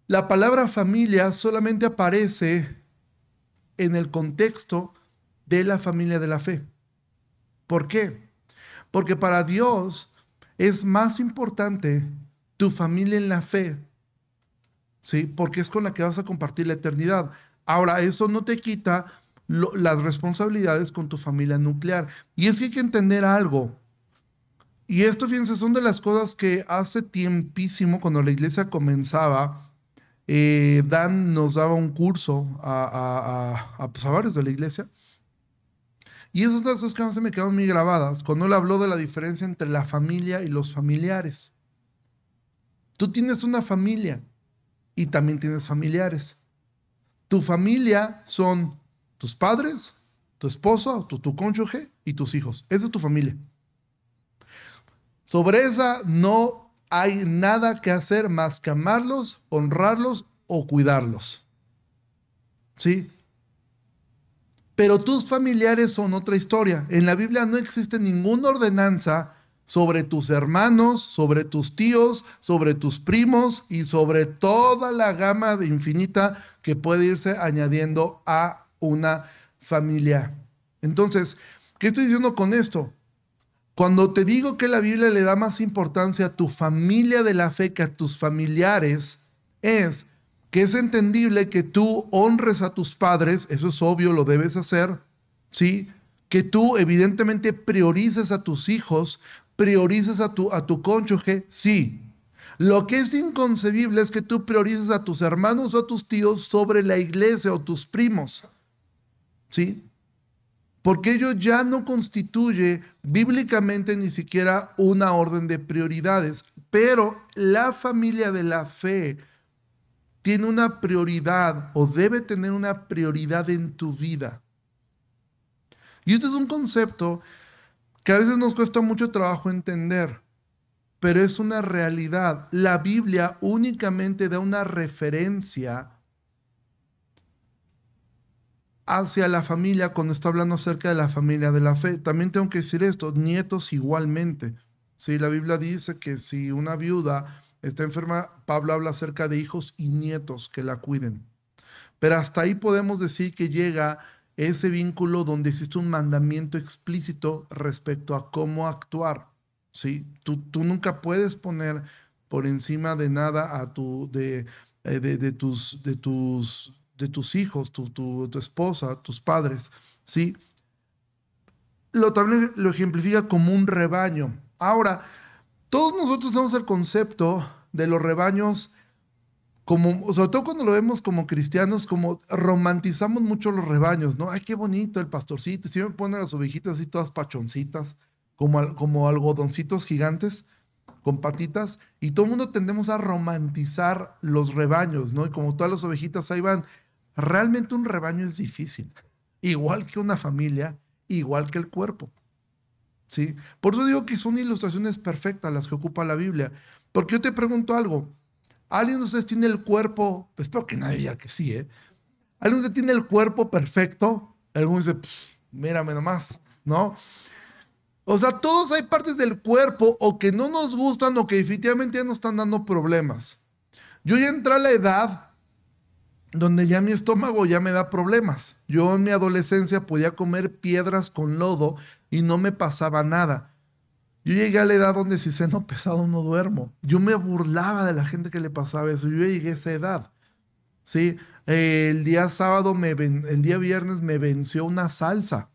[0.08, 2.84] la palabra familia solamente aparece
[3.78, 4.94] en el contexto
[5.46, 6.66] de la familia de la fe.
[7.68, 8.30] ¿Por qué?
[8.92, 10.14] Porque para Dios
[10.58, 12.08] es más importante
[12.58, 13.78] tu familia en la fe
[15.06, 15.32] ¿sí?
[15.38, 17.32] Porque es con la que vas a compartir la eternidad.
[17.66, 19.06] Ahora, eso no te quita
[19.48, 22.08] las responsabilidades con tu familia nuclear.
[22.36, 23.80] Y es que hay que entender algo.
[24.88, 29.72] Y esto, fíjense, son de las cosas que hace tiempísimo, cuando la iglesia comenzaba,
[30.28, 34.88] eh, Dan nos daba un curso a, a, pues, a varios de la iglesia.
[36.32, 38.88] Y esas dos cosas que más se me quedaron muy grabadas, cuando él habló de
[38.88, 41.54] la diferencia entre la familia y los familiares.
[42.98, 44.22] Tú tienes una familia
[44.96, 46.38] y también tienes familiares.
[47.28, 48.80] Tu familia son
[49.18, 49.94] tus padres,
[50.38, 52.66] tu esposo, tu, tu cónyuge y tus hijos.
[52.70, 53.36] Esa es tu familia.
[55.26, 61.46] Sobre esa no hay nada que hacer más que amarlos, honrarlos o cuidarlos.
[62.78, 63.10] ¿Sí?
[64.76, 66.86] Pero tus familiares son otra historia.
[66.90, 69.34] En la Biblia no existe ninguna ordenanza
[69.66, 75.68] sobre tus hermanos, sobre tus tíos, sobre tus primos y sobre toda la gama de
[75.68, 80.34] infinita que puede irse añadiendo a una familia.
[80.82, 81.38] Entonces,
[81.80, 82.94] ¿qué estoy diciendo con esto?
[83.76, 87.52] Cuando te digo que la Biblia le da más importancia a tu familia de la
[87.52, 90.08] fe que a tus familiares, es
[90.50, 95.02] que es entendible que tú honres a tus padres, eso es obvio, lo debes hacer,
[95.52, 95.92] ¿sí?
[96.30, 99.20] Que tú evidentemente priorices a tus hijos,
[99.58, 102.02] priorices a tu, a tu cónyuge, sí.
[102.58, 106.46] Lo que es inconcebible es que tú priorices a tus hermanos o a tus tíos
[106.46, 108.48] sobre la iglesia o tus primos,
[109.56, 109.86] ¿sí?
[110.86, 118.32] porque ello ya no constituye bíblicamente ni siquiera una orden de prioridades, pero la familia
[118.32, 119.18] de la fe
[120.22, 124.44] tiene una prioridad o debe tener una prioridad en tu vida.
[126.06, 127.20] Y este es un concepto
[128.04, 130.22] que a veces nos cuesta mucho trabajo entender,
[131.00, 132.48] pero es una realidad.
[132.52, 135.95] La Biblia únicamente da una referencia
[138.86, 141.98] hacia la familia cuando está hablando acerca de la familia de la fe.
[141.98, 144.56] También tengo que decir esto, nietos igualmente.
[144.98, 149.74] Si la Biblia dice que si una viuda está enferma, Pablo habla acerca de hijos
[149.78, 151.26] y nietos que la cuiden.
[152.00, 154.00] Pero hasta ahí podemos decir que llega
[154.38, 159.30] ese vínculo donde existe un mandamiento explícito respecto a cómo actuar.
[159.72, 160.06] ¿sí?
[160.24, 161.82] Tú, tú nunca puedes poner
[162.28, 164.46] por encima de nada a tu, de,
[164.84, 169.72] eh, de tus, de tus de tus hijos, tu, tu, esposa, tus padres,
[170.06, 170.36] ¿sí?
[171.92, 174.34] Lo también lo ejemplifica como un rebaño.
[174.60, 175.06] Ahora,
[175.70, 178.74] todos nosotros tenemos el concepto de los rebaños
[179.66, 184.30] como, sobre todo cuando lo vemos como cristianos, como romantizamos mucho los rebaños, ¿no?
[184.30, 187.98] Ay, qué bonito el pastorcito, si me ponen las ovejitas así todas pachoncitas,
[188.36, 190.46] como, como algodoncitos gigantes
[191.02, 195.26] con patitas, y todo el mundo tendemos a romantizar los rebaños, ¿no?
[195.26, 196.64] Y como todas las ovejitas ahí van,
[197.16, 198.92] Realmente un rebaño es difícil,
[199.42, 202.12] igual que una familia, igual que el cuerpo.
[203.08, 203.36] ¿Sí?
[203.62, 206.52] Por eso digo que son ilustraciones perfectas las que ocupa la Biblia.
[206.92, 208.14] Porque yo te pregunto algo,
[208.70, 210.32] ¿alguien de ustedes tiene el cuerpo?
[210.36, 211.68] Pues espero que nadie diga que sí, ¿eh?
[212.40, 214.36] ¿Alguien de ustedes tiene el cuerpo perfecto?
[214.54, 215.00] Algunos dice,
[215.52, 216.96] mírame nomás, ¿no?
[218.06, 221.98] O sea, todos hay partes del cuerpo o que no nos gustan o que definitivamente
[221.98, 223.46] ya nos están dando problemas.
[224.04, 225.32] Yo ya entré a la edad
[226.40, 228.58] donde ya mi estómago ya me da problemas.
[228.68, 231.78] Yo en mi adolescencia podía comer piedras con lodo
[232.10, 233.54] y no me pasaba nada.
[234.24, 236.74] Yo llegué a la edad donde si seno pesado no duermo.
[236.82, 239.08] Yo me burlaba de la gente que le pasaba eso.
[239.08, 240.12] Yo llegué a esa edad.
[240.84, 241.18] ¿sí?
[241.46, 245.50] el día sábado, me el día viernes me venció una salsa.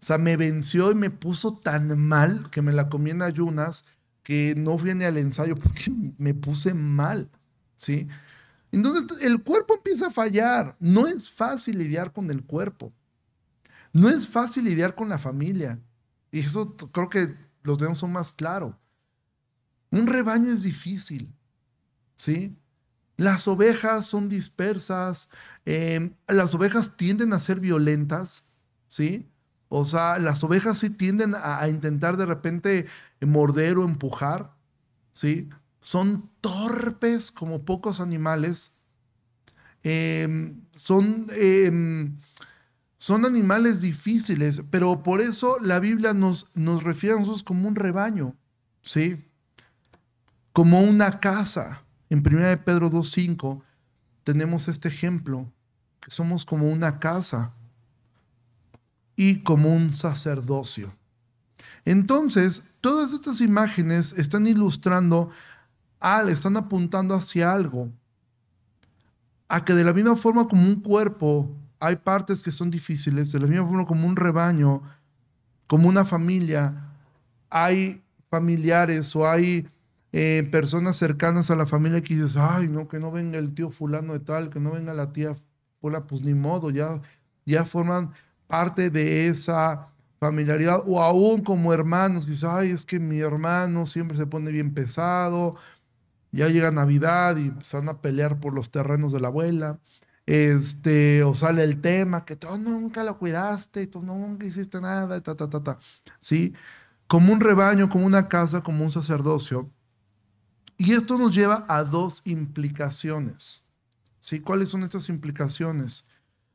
[0.00, 3.86] O sea, me venció y me puso tan mal que me la comí en ayunas
[4.22, 7.30] que no fui ni al ensayo porque me puse mal.
[7.76, 8.08] ¿sí?
[8.74, 10.76] Entonces el cuerpo empieza a fallar.
[10.80, 12.92] No es fácil lidiar con el cuerpo.
[13.92, 15.80] No es fácil lidiar con la familia.
[16.32, 17.32] Y eso creo que
[17.62, 18.74] los dedos son más claros.
[19.92, 21.32] Un rebaño es difícil.
[22.16, 22.58] ¿Sí?
[23.16, 25.28] Las ovejas son dispersas.
[25.64, 28.58] Em, las ovejas tienden a ser violentas.
[28.88, 29.30] ¿Sí?
[29.68, 32.86] O sea, las ovejas sí tienden a, a intentar de repente
[33.20, 34.56] morder o empujar.
[35.12, 35.48] ¿Sí?
[35.84, 38.76] Son torpes como pocos animales,
[39.82, 42.16] em, son, em,
[42.96, 47.74] son animales difíciles, pero por eso la Biblia nos, nos refiere a nosotros como un
[47.74, 48.34] rebaño,
[48.82, 49.22] ¿sí?
[50.54, 51.84] Como una casa.
[52.08, 53.62] En 1 de Pedro 2.5
[54.24, 55.52] tenemos este ejemplo,
[56.00, 57.52] que somos como una casa
[59.16, 60.96] y como un sacerdocio.
[61.84, 65.30] Entonces, todas estas imágenes están ilustrando
[66.04, 67.90] ah, están apuntando hacia algo.
[69.48, 71.50] A que de la misma forma como un cuerpo
[71.80, 74.82] hay partes que son difíciles, de la misma forma como un rebaño,
[75.66, 76.92] como una familia,
[77.48, 79.66] hay familiares o hay
[80.12, 83.70] eh, personas cercanas a la familia que dices, ay, no, que no venga el tío
[83.70, 85.34] fulano de tal, que no venga la tía
[85.80, 87.00] fulana, pues ni modo, ya,
[87.46, 88.12] ya forman
[88.46, 89.88] parte de esa
[90.20, 94.72] familiaridad, o aún como hermanos, dice, ay, es que mi hermano siempre se pone bien
[94.72, 95.56] pesado,
[96.34, 99.78] ya llega Navidad y se van a pelear por los terrenos de la abuela,
[100.26, 105.34] este, o sale el tema que tú nunca lo cuidaste, tú nunca hiciste nada, ta,
[105.34, 105.78] ta, ta, ta,
[106.20, 106.54] ¿sí?
[107.06, 109.70] Como un rebaño, como una casa, como un sacerdocio.
[110.76, 113.72] Y esto nos lleva a dos implicaciones,
[114.20, 114.40] ¿sí?
[114.40, 116.10] ¿Cuáles son estas implicaciones?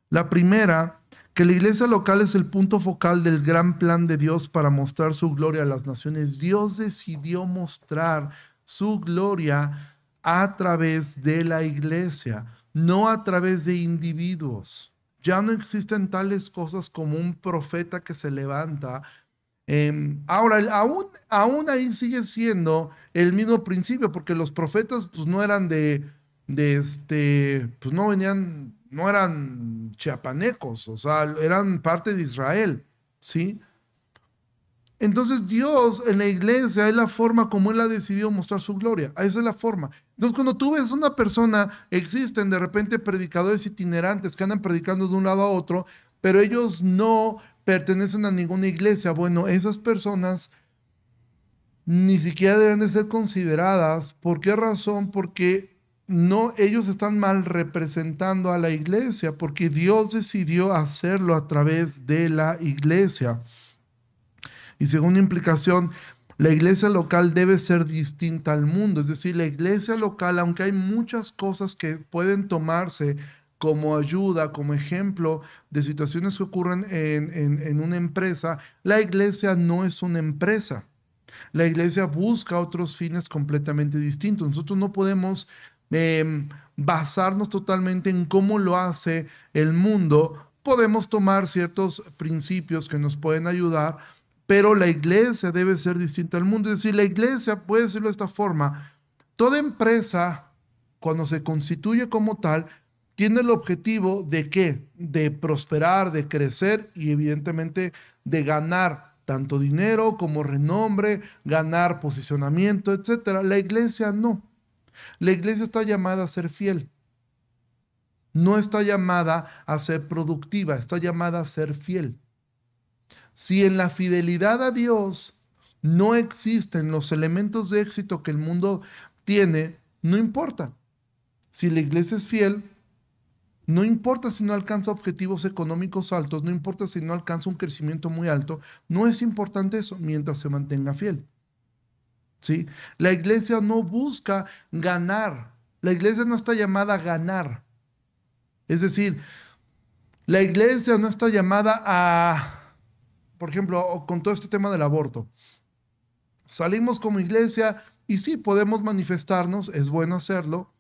[0.09, 0.99] La primera,
[1.33, 5.13] que la iglesia local es el punto focal del gran plan de Dios para mostrar
[5.13, 6.39] su gloria a las naciones.
[6.39, 8.31] Dios decidió mostrar
[8.69, 14.93] su gloria a través de la iglesia, no a través de individuos.
[15.23, 19.01] Ya no existen tales cosas como un profeta que se levanta.
[19.65, 20.57] Em, ahora,
[21.29, 26.07] aún, ahí sigue siendo el mismo principio, porque los profetas pues, no eran de,
[26.45, 32.85] de este, pues no venían, no eran chiapanecos, o sea, eran parte de Israel,
[33.19, 33.59] ¿sí?
[34.99, 39.13] Entonces Dios en la iglesia es la forma como Él ha decidido mostrar su gloria.
[39.17, 39.89] Esa es la forma.
[40.17, 45.15] Entonces cuando tú ves una persona, existen de repente predicadores itinerantes que andan predicando de
[45.15, 45.85] un lado a otro,
[46.19, 49.11] pero ellos no pertenecen a ninguna iglesia.
[49.11, 50.51] Bueno, esas personas
[51.85, 54.13] ni siquiera deben de ser consideradas.
[54.13, 55.11] ¿Por qué razón?
[55.11, 62.05] Porque no, ellos están mal representando a la iglesia, porque Dios decidió hacerlo a través
[62.05, 63.41] de la iglesia.
[64.79, 65.91] Y segunda implicación,
[66.37, 69.01] la iglesia local debe ser distinta al mundo.
[69.01, 73.17] Es decir, la iglesia local, aunque hay muchas cosas que pueden tomarse
[73.57, 80.01] como ayuda, como ejemplo de situaciones que ocurren en, una empresa, la iglesia no es
[80.01, 80.85] una empresa.
[81.51, 84.47] La iglesia busca otros fines completamente distintos.
[84.47, 85.49] Nosotros no podemos
[85.91, 90.51] em, basarnos totalmente en cómo lo hace el mundo.
[90.63, 93.97] Podemos tomar ciertos principios que nos pueden ayudar,
[94.49, 96.71] pero la iglesia debe ser distinta al mundo.
[96.71, 98.91] Es decir, la iglesia, puede decirlo de esta forma,
[99.35, 100.47] toda empresa,
[100.99, 102.65] cuando se constituye como tal,
[103.13, 104.89] tiene el objetivo de qué?
[104.95, 107.93] De prosperar, de crecer y evidentemente
[108.23, 113.43] de ganar tanto dinero como renombre, ganar posicionamiento, etc.
[113.43, 114.41] La iglesia no.
[115.19, 116.89] La iglesia está llamada a ser fiel.
[118.33, 122.17] No está llamada a ser productiva, está llamada a ser fiel.
[123.39, 125.39] Si en la fidelidad a Dios
[125.81, 128.81] no existen los elementos de éxito que el mundo
[129.23, 130.73] tiene, no importa.
[131.49, 132.61] Si la iglesia es fiel,
[133.65, 138.09] no importa si no alcanza objetivos económicos altos, no importa si no alcanza un crecimiento
[138.09, 138.59] muy alto,
[138.89, 141.25] no es importante eso mientras se mantenga fiel.
[142.41, 142.67] ¿Sí?
[142.97, 145.55] La iglesia no busca ganar.
[145.79, 147.63] La iglesia no está llamada a ganar.
[148.67, 149.17] Es decir,
[150.25, 152.58] la iglesia no está llamada a
[153.39, 155.27] por ejemplo, con todo este tema del aborto.
[156.45, 160.73] Salimos como iglesia y sí, podemos manifestarnos, es bueno hacerlo,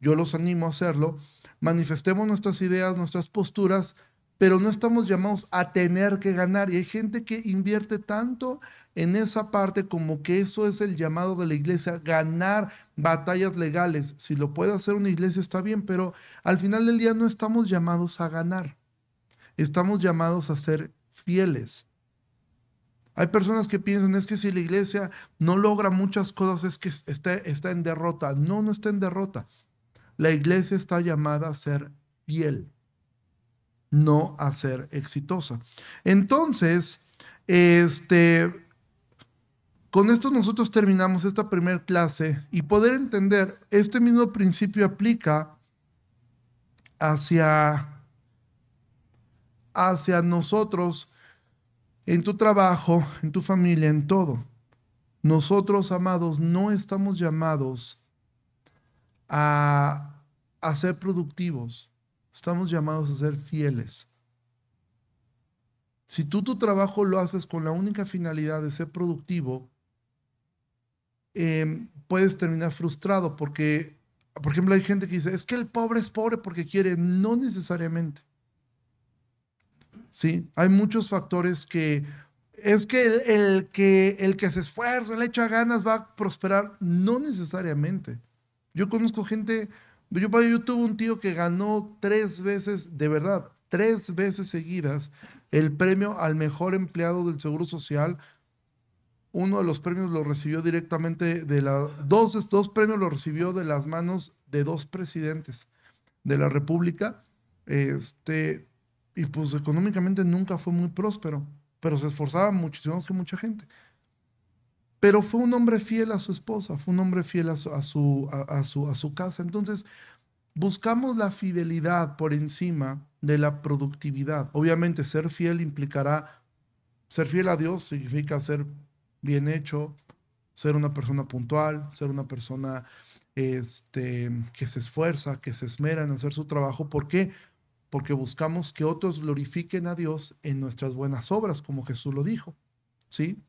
[0.00, 1.18] yo los animo a hacerlo,
[1.60, 3.96] manifestemos nuestras ideas, nuestras posturas,
[4.38, 6.70] pero no estamos llamados a tener que ganar.
[6.70, 8.60] Y hay gente que invierte tanto
[8.94, 14.14] en esa parte como que eso es el llamado de la iglesia, ganar batallas legales.
[14.18, 16.12] Si lo puede hacer una iglesia está bien, pero
[16.42, 18.76] al final del día no estamos llamados a ganar.
[19.56, 21.88] Estamos llamados a ser fieles.
[23.14, 26.88] Hay personas que piensan, es que si la iglesia no logra muchas cosas, es que
[26.88, 28.34] está, está en derrota.
[28.34, 29.46] No, no está en derrota.
[30.16, 31.90] La iglesia está llamada a ser
[32.26, 32.70] fiel,
[33.90, 35.60] no a ser exitosa.
[36.02, 37.14] Entonces,
[37.46, 38.66] este,
[39.90, 45.56] con esto nosotros terminamos esta primera clase y poder entender, este mismo principio aplica
[46.98, 48.02] hacia,
[49.72, 51.13] hacia nosotros
[52.06, 54.44] en tu trabajo, en tu familia, en todo.
[55.22, 58.06] Nosotros, amados, no estamos llamados
[59.28, 60.22] a,
[60.74, 61.90] ser productivos,
[62.32, 64.08] estamos llamados a ser fieles.
[66.06, 69.70] Si tú tu trabajo lo haces con la única finalidad de ser productivo,
[71.32, 73.98] em, puedes terminar frustrado porque,
[74.34, 77.34] por ejemplo, hay gente que dice, es que el pobre es pobre porque quiere, no
[77.34, 78.22] necesariamente.
[80.14, 80.48] ¿Sí?
[80.54, 82.06] Hay muchos factores que
[82.52, 86.76] es que el, que el que se esfuerza, le echa ganas, va a prosperar.
[86.78, 88.20] No necesariamente.
[88.72, 89.68] Yo conozco gente,
[90.10, 95.10] yo, yo tuve un tío que ganó tres veces, de verdad, tres veces seguidas,
[95.50, 98.16] el premio al mejor empleado del Seguro Social.
[99.32, 101.88] Uno de los premios lo recibió directamente de la...
[102.06, 105.66] Dos, dos premios lo recibió de las manos de dos presidentes
[106.22, 107.24] de la República.
[107.66, 108.68] Este,
[109.14, 111.46] y pues económicamente nunca fue muy próspero.
[111.80, 113.66] pero se esforzaba muchísimo más que mucha gente.
[115.00, 117.82] Pero fue un hombre fiel a su esposa, fue un hombre fiel a su, a
[117.82, 119.42] su, a, su, casa.
[119.42, 119.84] Entonces,
[120.54, 124.48] buscamos la fidelidad por encima de la productividad.
[124.54, 126.42] Obviamente, ser fiel implicará,
[127.08, 128.64] ser fiel a Dios significa ser
[129.20, 129.94] bien hecho,
[130.54, 132.84] ser una persona puntual, ser una persona
[133.34, 136.88] este, que se esfuerza, que se esmera en hacer su trabajo.
[136.88, 137.30] ¿Por qué?
[137.30, 137.34] Porque
[138.12, 142.56] buscamos que otros glorifiquen a Dios en nuestras buenas obras, como Jesús lo dijo.
[143.08, 143.40] ¿Sí?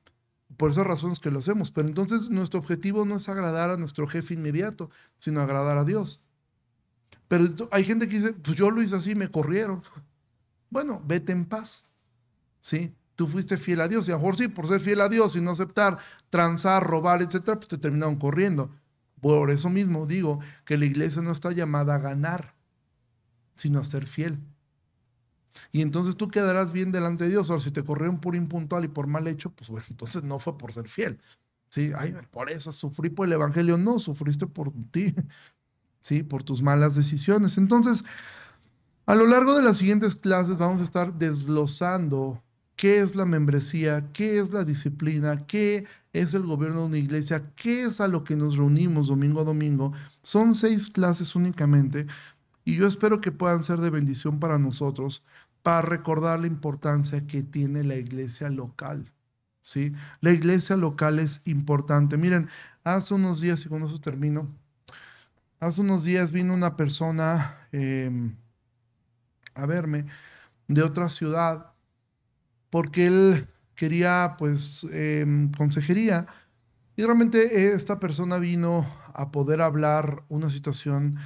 [0.57, 1.71] Por esas razones que lo hacemos.
[1.71, 6.27] Pero entonces nuestro objetivo no es agradar a nuestro jefe inmediato, sino agradar a Dios.
[7.27, 9.81] Pero hay gente que dice, pues yo lo hice así, me corrieron.
[10.67, 11.93] Bueno, vete en paz.
[12.59, 12.93] ¿Sí?
[13.15, 14.07] Tú fuiste fiel a Dios.
[14.07, 15.97] Y a lo mejor sí, por ser fiel a Dios y no aceptar,
[16.29, 18.69] transar, robar, etcétera, pues te terminaron corriendo.
[19.21, 22.54] Por eso mismo digo que la iglesia no está llamada a ganar,
[23.55, 24.39] sino a ser fiel.
[25.71, 27.49] Y entonces tú quedarás bien delante de Dios.
[27.49, 30.57] Ahora, si te corrieron por impuntual y por mal hecho, pues bueno, entonces no fue
[30.57, 31.19] por ser fiel.
[31.69, 33.77] Sí, ay, por eso sufrí por el evangelio.
[33.77, 35.13] No, sufriste por ti.
[35.99, 37.57] Sí, por tus malas decisiones.
[37.57, 38.05] Entonces,
[39.07, 42.43] a lo largo de las siguientes clases vamos a estar desglosando
[42.75, 47.51] qué es la membresía, qué es la disciplina, qué es el gobierno de una iglesia,
[47.55, 49.93] qué es a lo que nos reunimos domingo a domingo.
[50.21, 52.05] Son seis clases únicamente
[52.65, 55.23] y yo espero que puedan ser de bendición para nosotros
[55.61, 59.11] para recordar la importancia que tiene la iglesia local.
[59.61, 59.95] ¿sí?
[60.21, 62.17] La iglesia local es importante.
[62.17, 62.49] Miren,
[62.83, 64.47] hace unos días, y con eso termino,
[65.59, 68.35] hace unos días vino una persona em,
[69.53, 70.05] a verme
[70.67, 71.71] de otra ciudad
[72.69, 76.27] porque él quería pues em, consejería
[76.95, 81.17] y realmente eh, esta persona vino a poder hablar una situación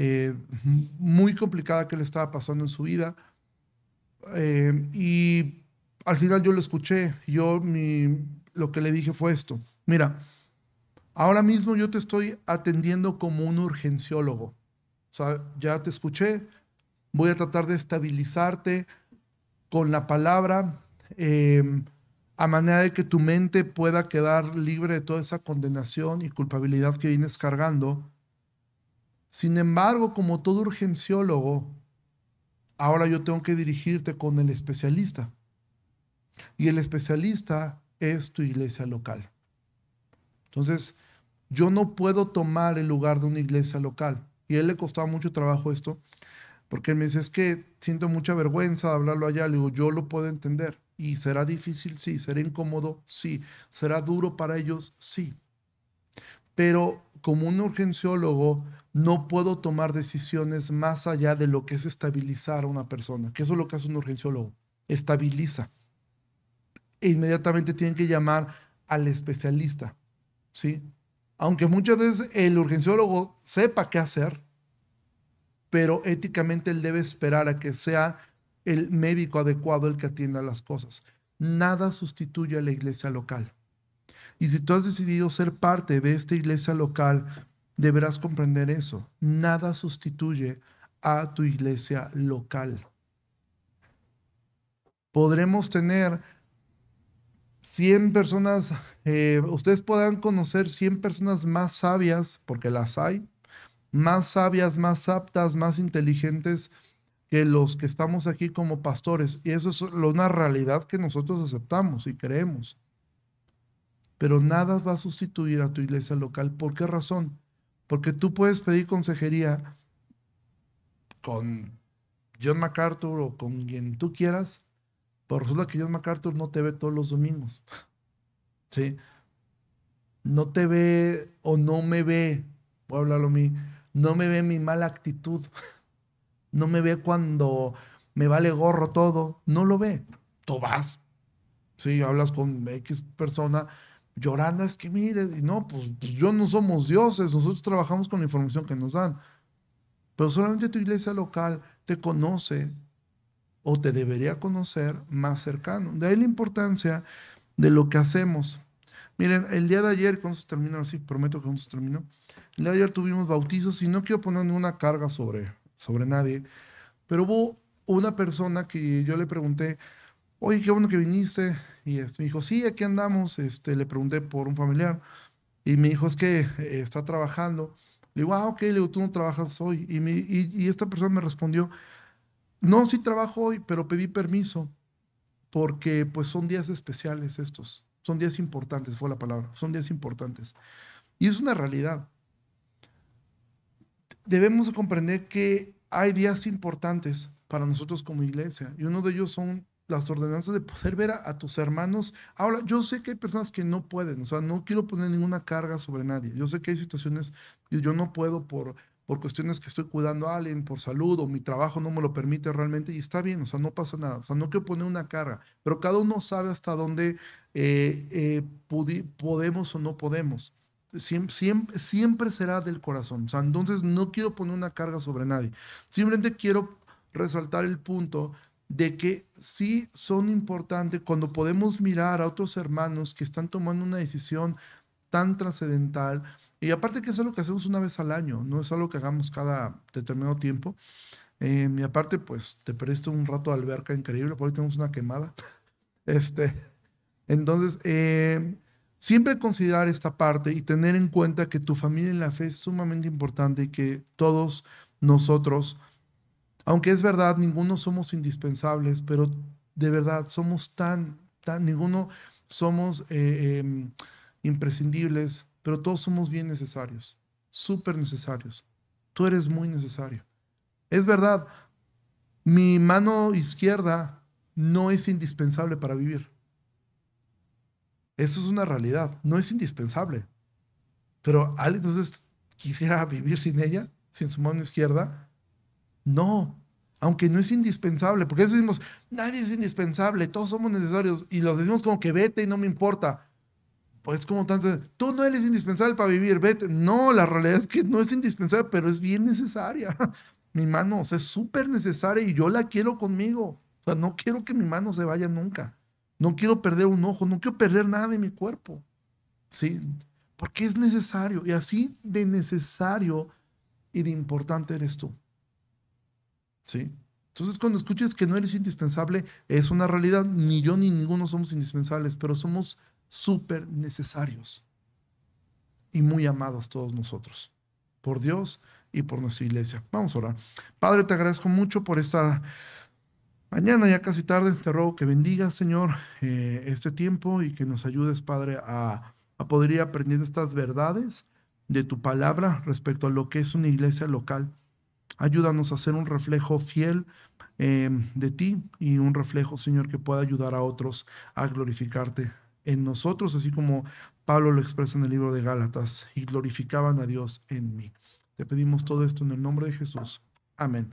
[0.00, 0.34] eh,
[0.98, 3.14] muy complicada que le estaba pasando en su vida.
[4.34, 5.62] Eh, y
[6.04, 8.24] al final yo lo escuché, yo mi,
[8.54, 10.22] lo que le dije fue esto, mira,
[11.14, 14.54] ahora mismo yo te estoy atendiendo como un urgenciólogo, o
[15.10, 16.46] sea, ya te escuché,
[17.12, 18.86] voy a tratar de estabilizarte
[19.70, 20.80] con la palabra,
[21.16, 21.84] Em,
[22.36, 26.96] a manera de que tu mente pueda quedar libre de toda esa condenación y culpabilidad
[26.96, 28.10] que vienes cargando.
[29.30, 31.72] Sin embargo, como todo urgenciólogo,
[32.76, 35.32] ahora yo tengo que dirigirte con el especialista.
[36.58, 39.30] Y el especialista es tu iglesia local.
[40.46, 41.00] Entonces,
[41.48, 44.26] yo no puedo tomar el lugar de una iglesia local.
[44.48, 46.00] Y él le costaba mucho trabajo esto,
[46.68, 49.46] porque él me dice, es que siento mucha vergüenza de hablarlo allá.
[49.46, 50.80] Le digo, yo lo puedo entender.
[50.96, 51.98] ¿Y será difícil?
[51.98, 52.18] Sí.
[52.18, 53.02] ¿Será incómodo?
[53.04, 53.44] Sí.
[53.68, 54.94] ¿Será duro para ellos?
[54.98, 55.34] Sí.
[56.54, 62.64] Pero como un urgenciólogo no puedo tomar decisiones más allá de lo que es estabilizar
[62.64, 64.52] a una persona, que eso es lo que hace un urgenciólogo,
[64.88, 65.70] estabiliza.
[67.00, 68.48] E inmediatamente tienen que llamar
[68.86, 69.96] al especialista,
[70.52, 70.82] ¿sí?
[71.38, 74.42] Aunque muchas veces el urgenciólogo sepa qué hacer,
[75.70, 78.18] pero éticamente él debe esperar a que sea
[78.64, 81.04] el médico adecuado el que atienda las cosas.
[81.38, 83.54] Nada sustituye a la iglesia local.
[84.40, 89.06] Y si tú has decidido ser parte de esta iglesia local, deberás comprender eso.
[89.20, 90.58] Nada sustituye
[91.02, 92.84] a tu iglesia local.
[95.12, 96.18] Podremos tener
[97.60, 98.72] 100 personas,
[99.04, 103.28] eh, ustedes podrán conocer 100 personas más sabias, porque las hay,
[103.92, 106.70] más sabias, más aptas, más inteligentes
[107.28, 109.38] que los que estamos aquí como pastores.
[109.44, 112.79] Y eso es una realidad que nosotros aceptamos y creemos.
[114.20, 116.52] Pero nada va a sustituir a tu iglesia local.
[116.52, 117.38] ¿Por qué razón?
[117.86, 119.74] Porque tú puedes pedir consejería
[121.22, 121.72] con
[122.38, 124.66] John MacArthur o con quien tú quieras,
[125.26, 127.62] pero resulta que John MacArthur no te ve todos los domingos.
[128.70, 128.98] ¿Sí?
[130.22, 132.44] No te ve o no me ve,
[132.88, 133.54] voy a hablarlo a mí,
[133.94, 135.46] no me ve mi mala actitud.
[136.52, 137.72] no me ve cuando
[138.12, 140.04] me vale gorro todo, no lo ve.
[140.44, 141.00] Tú vas,
[141.78, 143.66] sí, hablas con X persona
[144.20, 148.20] llorando, es que mire, y no, pues, pues, yo no somos dioses, nosotros trabajamos con
[148.20, 149.18] la información que nos dan.
[150.14, 152.70] Pero solamente tu iglesia local te conoce
[153.62, 155.92] o te debería conocer más cercano.
[155.92, 157.02] De ahí la importancia
[157.56, 158.60] de lo que hacemos.
[159.16, 162.04] Miren, el día de ayer, cuando se terminó, prometo que cuando se terminó,
[162.56, 166.42] el día de ayer tuvimos bautizos y no quiero poner ninguna carga sobre, sobre nadie,
[167.06, 167.56] pero hubo
[167.86, 169.78] una persona que yo le pregunté,
[170.40, 174.20] oye, qué bueno que viniste, y este, me dijo, sí, aquí andamos, este, le pregunté
[174.20, 175.00] por un familiar,
[175.64, 177.74] y me dijo, es que eh, está trabajando.
[178.14, 179.86] Le digo, ah, ok, le digo, tú no trabajas hoy.
[179.88, 179.98] Y,
[180.64, 181.70] y, esta persona me respondió,
[182.60, 184.68] no, sí trabajo hoy, pero pedí permiso
[185.50, 190.54] porque pues son días especiales estos, son días importantes, fue la palabra, son días importantes.
[191.18, 192.08] Y es una realidad.
[194.26, 199.66] Debemos comprender que hay días importantes para nosotros como iglesia y uno de ellos son
[199.90, 202.14] las ordenanzas de poder ver a, tus hermanos.
[202.36, 205.44] Ahora, yo sé que hay personas que no pueden, o sea, no quiero poner ninguna
[205.44, 206.32] carga sobre nadie.
[206.34, 207.32] Yo sé que hay situaciones
[207.68, 208.74] que yo no puedo por,
[209.06, 212.12] por cuestiones que estoy cuidando a alguien, por salud o mi trabajo no me lo
[212.12, 214.18] permite realmente y está bien, o sea, no pasa nada.
[214.18, 217.16] O sea, no quiero poner una carga, pero cada uno sabe hasta dónde
[217.54, 218.42] eh, eh,
[219.16, 220.54] podemos o no podemos.
[220.94, 221.34] Siempre,
[221.78, 223.24] siempre será del corazón.
[223.26, 225.52] O sea, entonces no quiero poner una carga sobre nadie.
[225.88, 226.78] Simplemente quiero
[227.12, 228.32] resaltar el punto
[228.70, 233.96] de que sí son importantes cuando podemos mirar a otros hermanos que están tomando una
[233.96, 234.56] decisión
[235.10, 236.22] tan trascendental.
[236.60, 238.98] Y aparte que es algo que hacemos una vez al año, no es algo que
[238.98, 240.76] hagamos cada determinado tiempo.
[241.40, 244.90] Eh, y aparte, pues te presto un rato de alberca increíble, por ahí tenemos una
[244.92, 245.34] quemada.
[246.06, 246.52] Este,
[247.28, 248.58] entonces, eh,
[248.98, 252.56] siempre considerar esta parte y tener en cuenta que tu familia en la fe es
[252.56, 254.64] sumamente importante y que todos
[255.00, 255.78] nosotros
[256.64, 259.30] aunque es verdad, ninguno somos indispensables, pero
[259.74, 262.08] de verdad somos tan, tan, ninguno
[262.48, 263.90] somos eh, em,
[264.42, 267.16] imprescindibles, pero todos somos bien necesarios,
[267.50, 268.64] súper necesarios.
[269.12, 270.24] Tú eres muy necesario.
[270.90, 271.46] Es verdad,
[272.44, 274.22] mi mano izquierda
[274.54, 276.30] no es indispensable para vivir.
[278.16, 280.26] Eso es una realidad, no es indispensable.
[281.22, 282.24] Pero ¿alguien entonces
[282.56, 285.29] quisiera vivir sin ella, sin su mano izquierda?
[286.04, 286.60] No,
[287.00, 288.80] aunque no es indispensable, porque decimos,
[289.10, 292.66] nadie es indispensable, todos somos necesarios, y los decimos como que vete y no me
[292.66, 293.26] importa.
[294.02, 296.68] Pues como tanto, tú no eres indispensable para vivir, vete.
[296.68, 299.96] No, la realidad es que no es indispensable, pero es bien necesaria.
[300.52, 303.60] Mi mano, o sea, es súper necesaria y yo la quiero conmigo.
[303.80, 305.76] O sea, no quiero que mi mano se vaya nunca.
[306.18, 308.82] No quiero perder un ojo, no quiero perder nada de mi cuerpo.
[309.48, 309.80] ¿Sí?
[310.36, 311.42] Porque es necesario.
[311.46, 313.28] Y así de necesario
[313.92, 315.14] y de importante eres tú.
[316.64, 316.92] ¿Sí?
[317.28, 320.24] Entonces, cuando escuches que no eres indispensable, es una realidad.
[320.24, 324.66] Ni yo ni ninguno somos indispensables, pero somos súper necesarios
[325.92, 327.52] y muy amados todos nosotros,
[328.00, 328.60] por Dios
[328.92, 329.82] y por nuestra iglesia.
[329.92, 330.36] Vamos a orar.
[330.78, 332.42] Padre, te agradezco mucho por esta
[333.50, 334.52] mañana, ya casi tarde.
[334.52, 335.90] Te ruego que bendigas, Señor,
[336.20, 341.30] eh, este tiempo y que nos ayudes, Padre, a, a poder ir aprendiendo estas verdades
[341.68, 344.52] de tu palabra respecto a lo que es una iglesia local.
[345.20, 347.06] Ayúdanos a ser un reflejo fiel
[347.58, 352.32] em, de ti y un reflejo, Señor, que pueda ayudar a otros a glorificarte
[352.64, 353.84] en nosotros, así como
[354.24, 357.92] Pablo lo expresa en el libro de Gálatas, y glorificaban a Dios en mí.
[358.36, 360.22] Te pedimos todo esto en el nombre de Jesús.
[360.56, 360.90] Amén.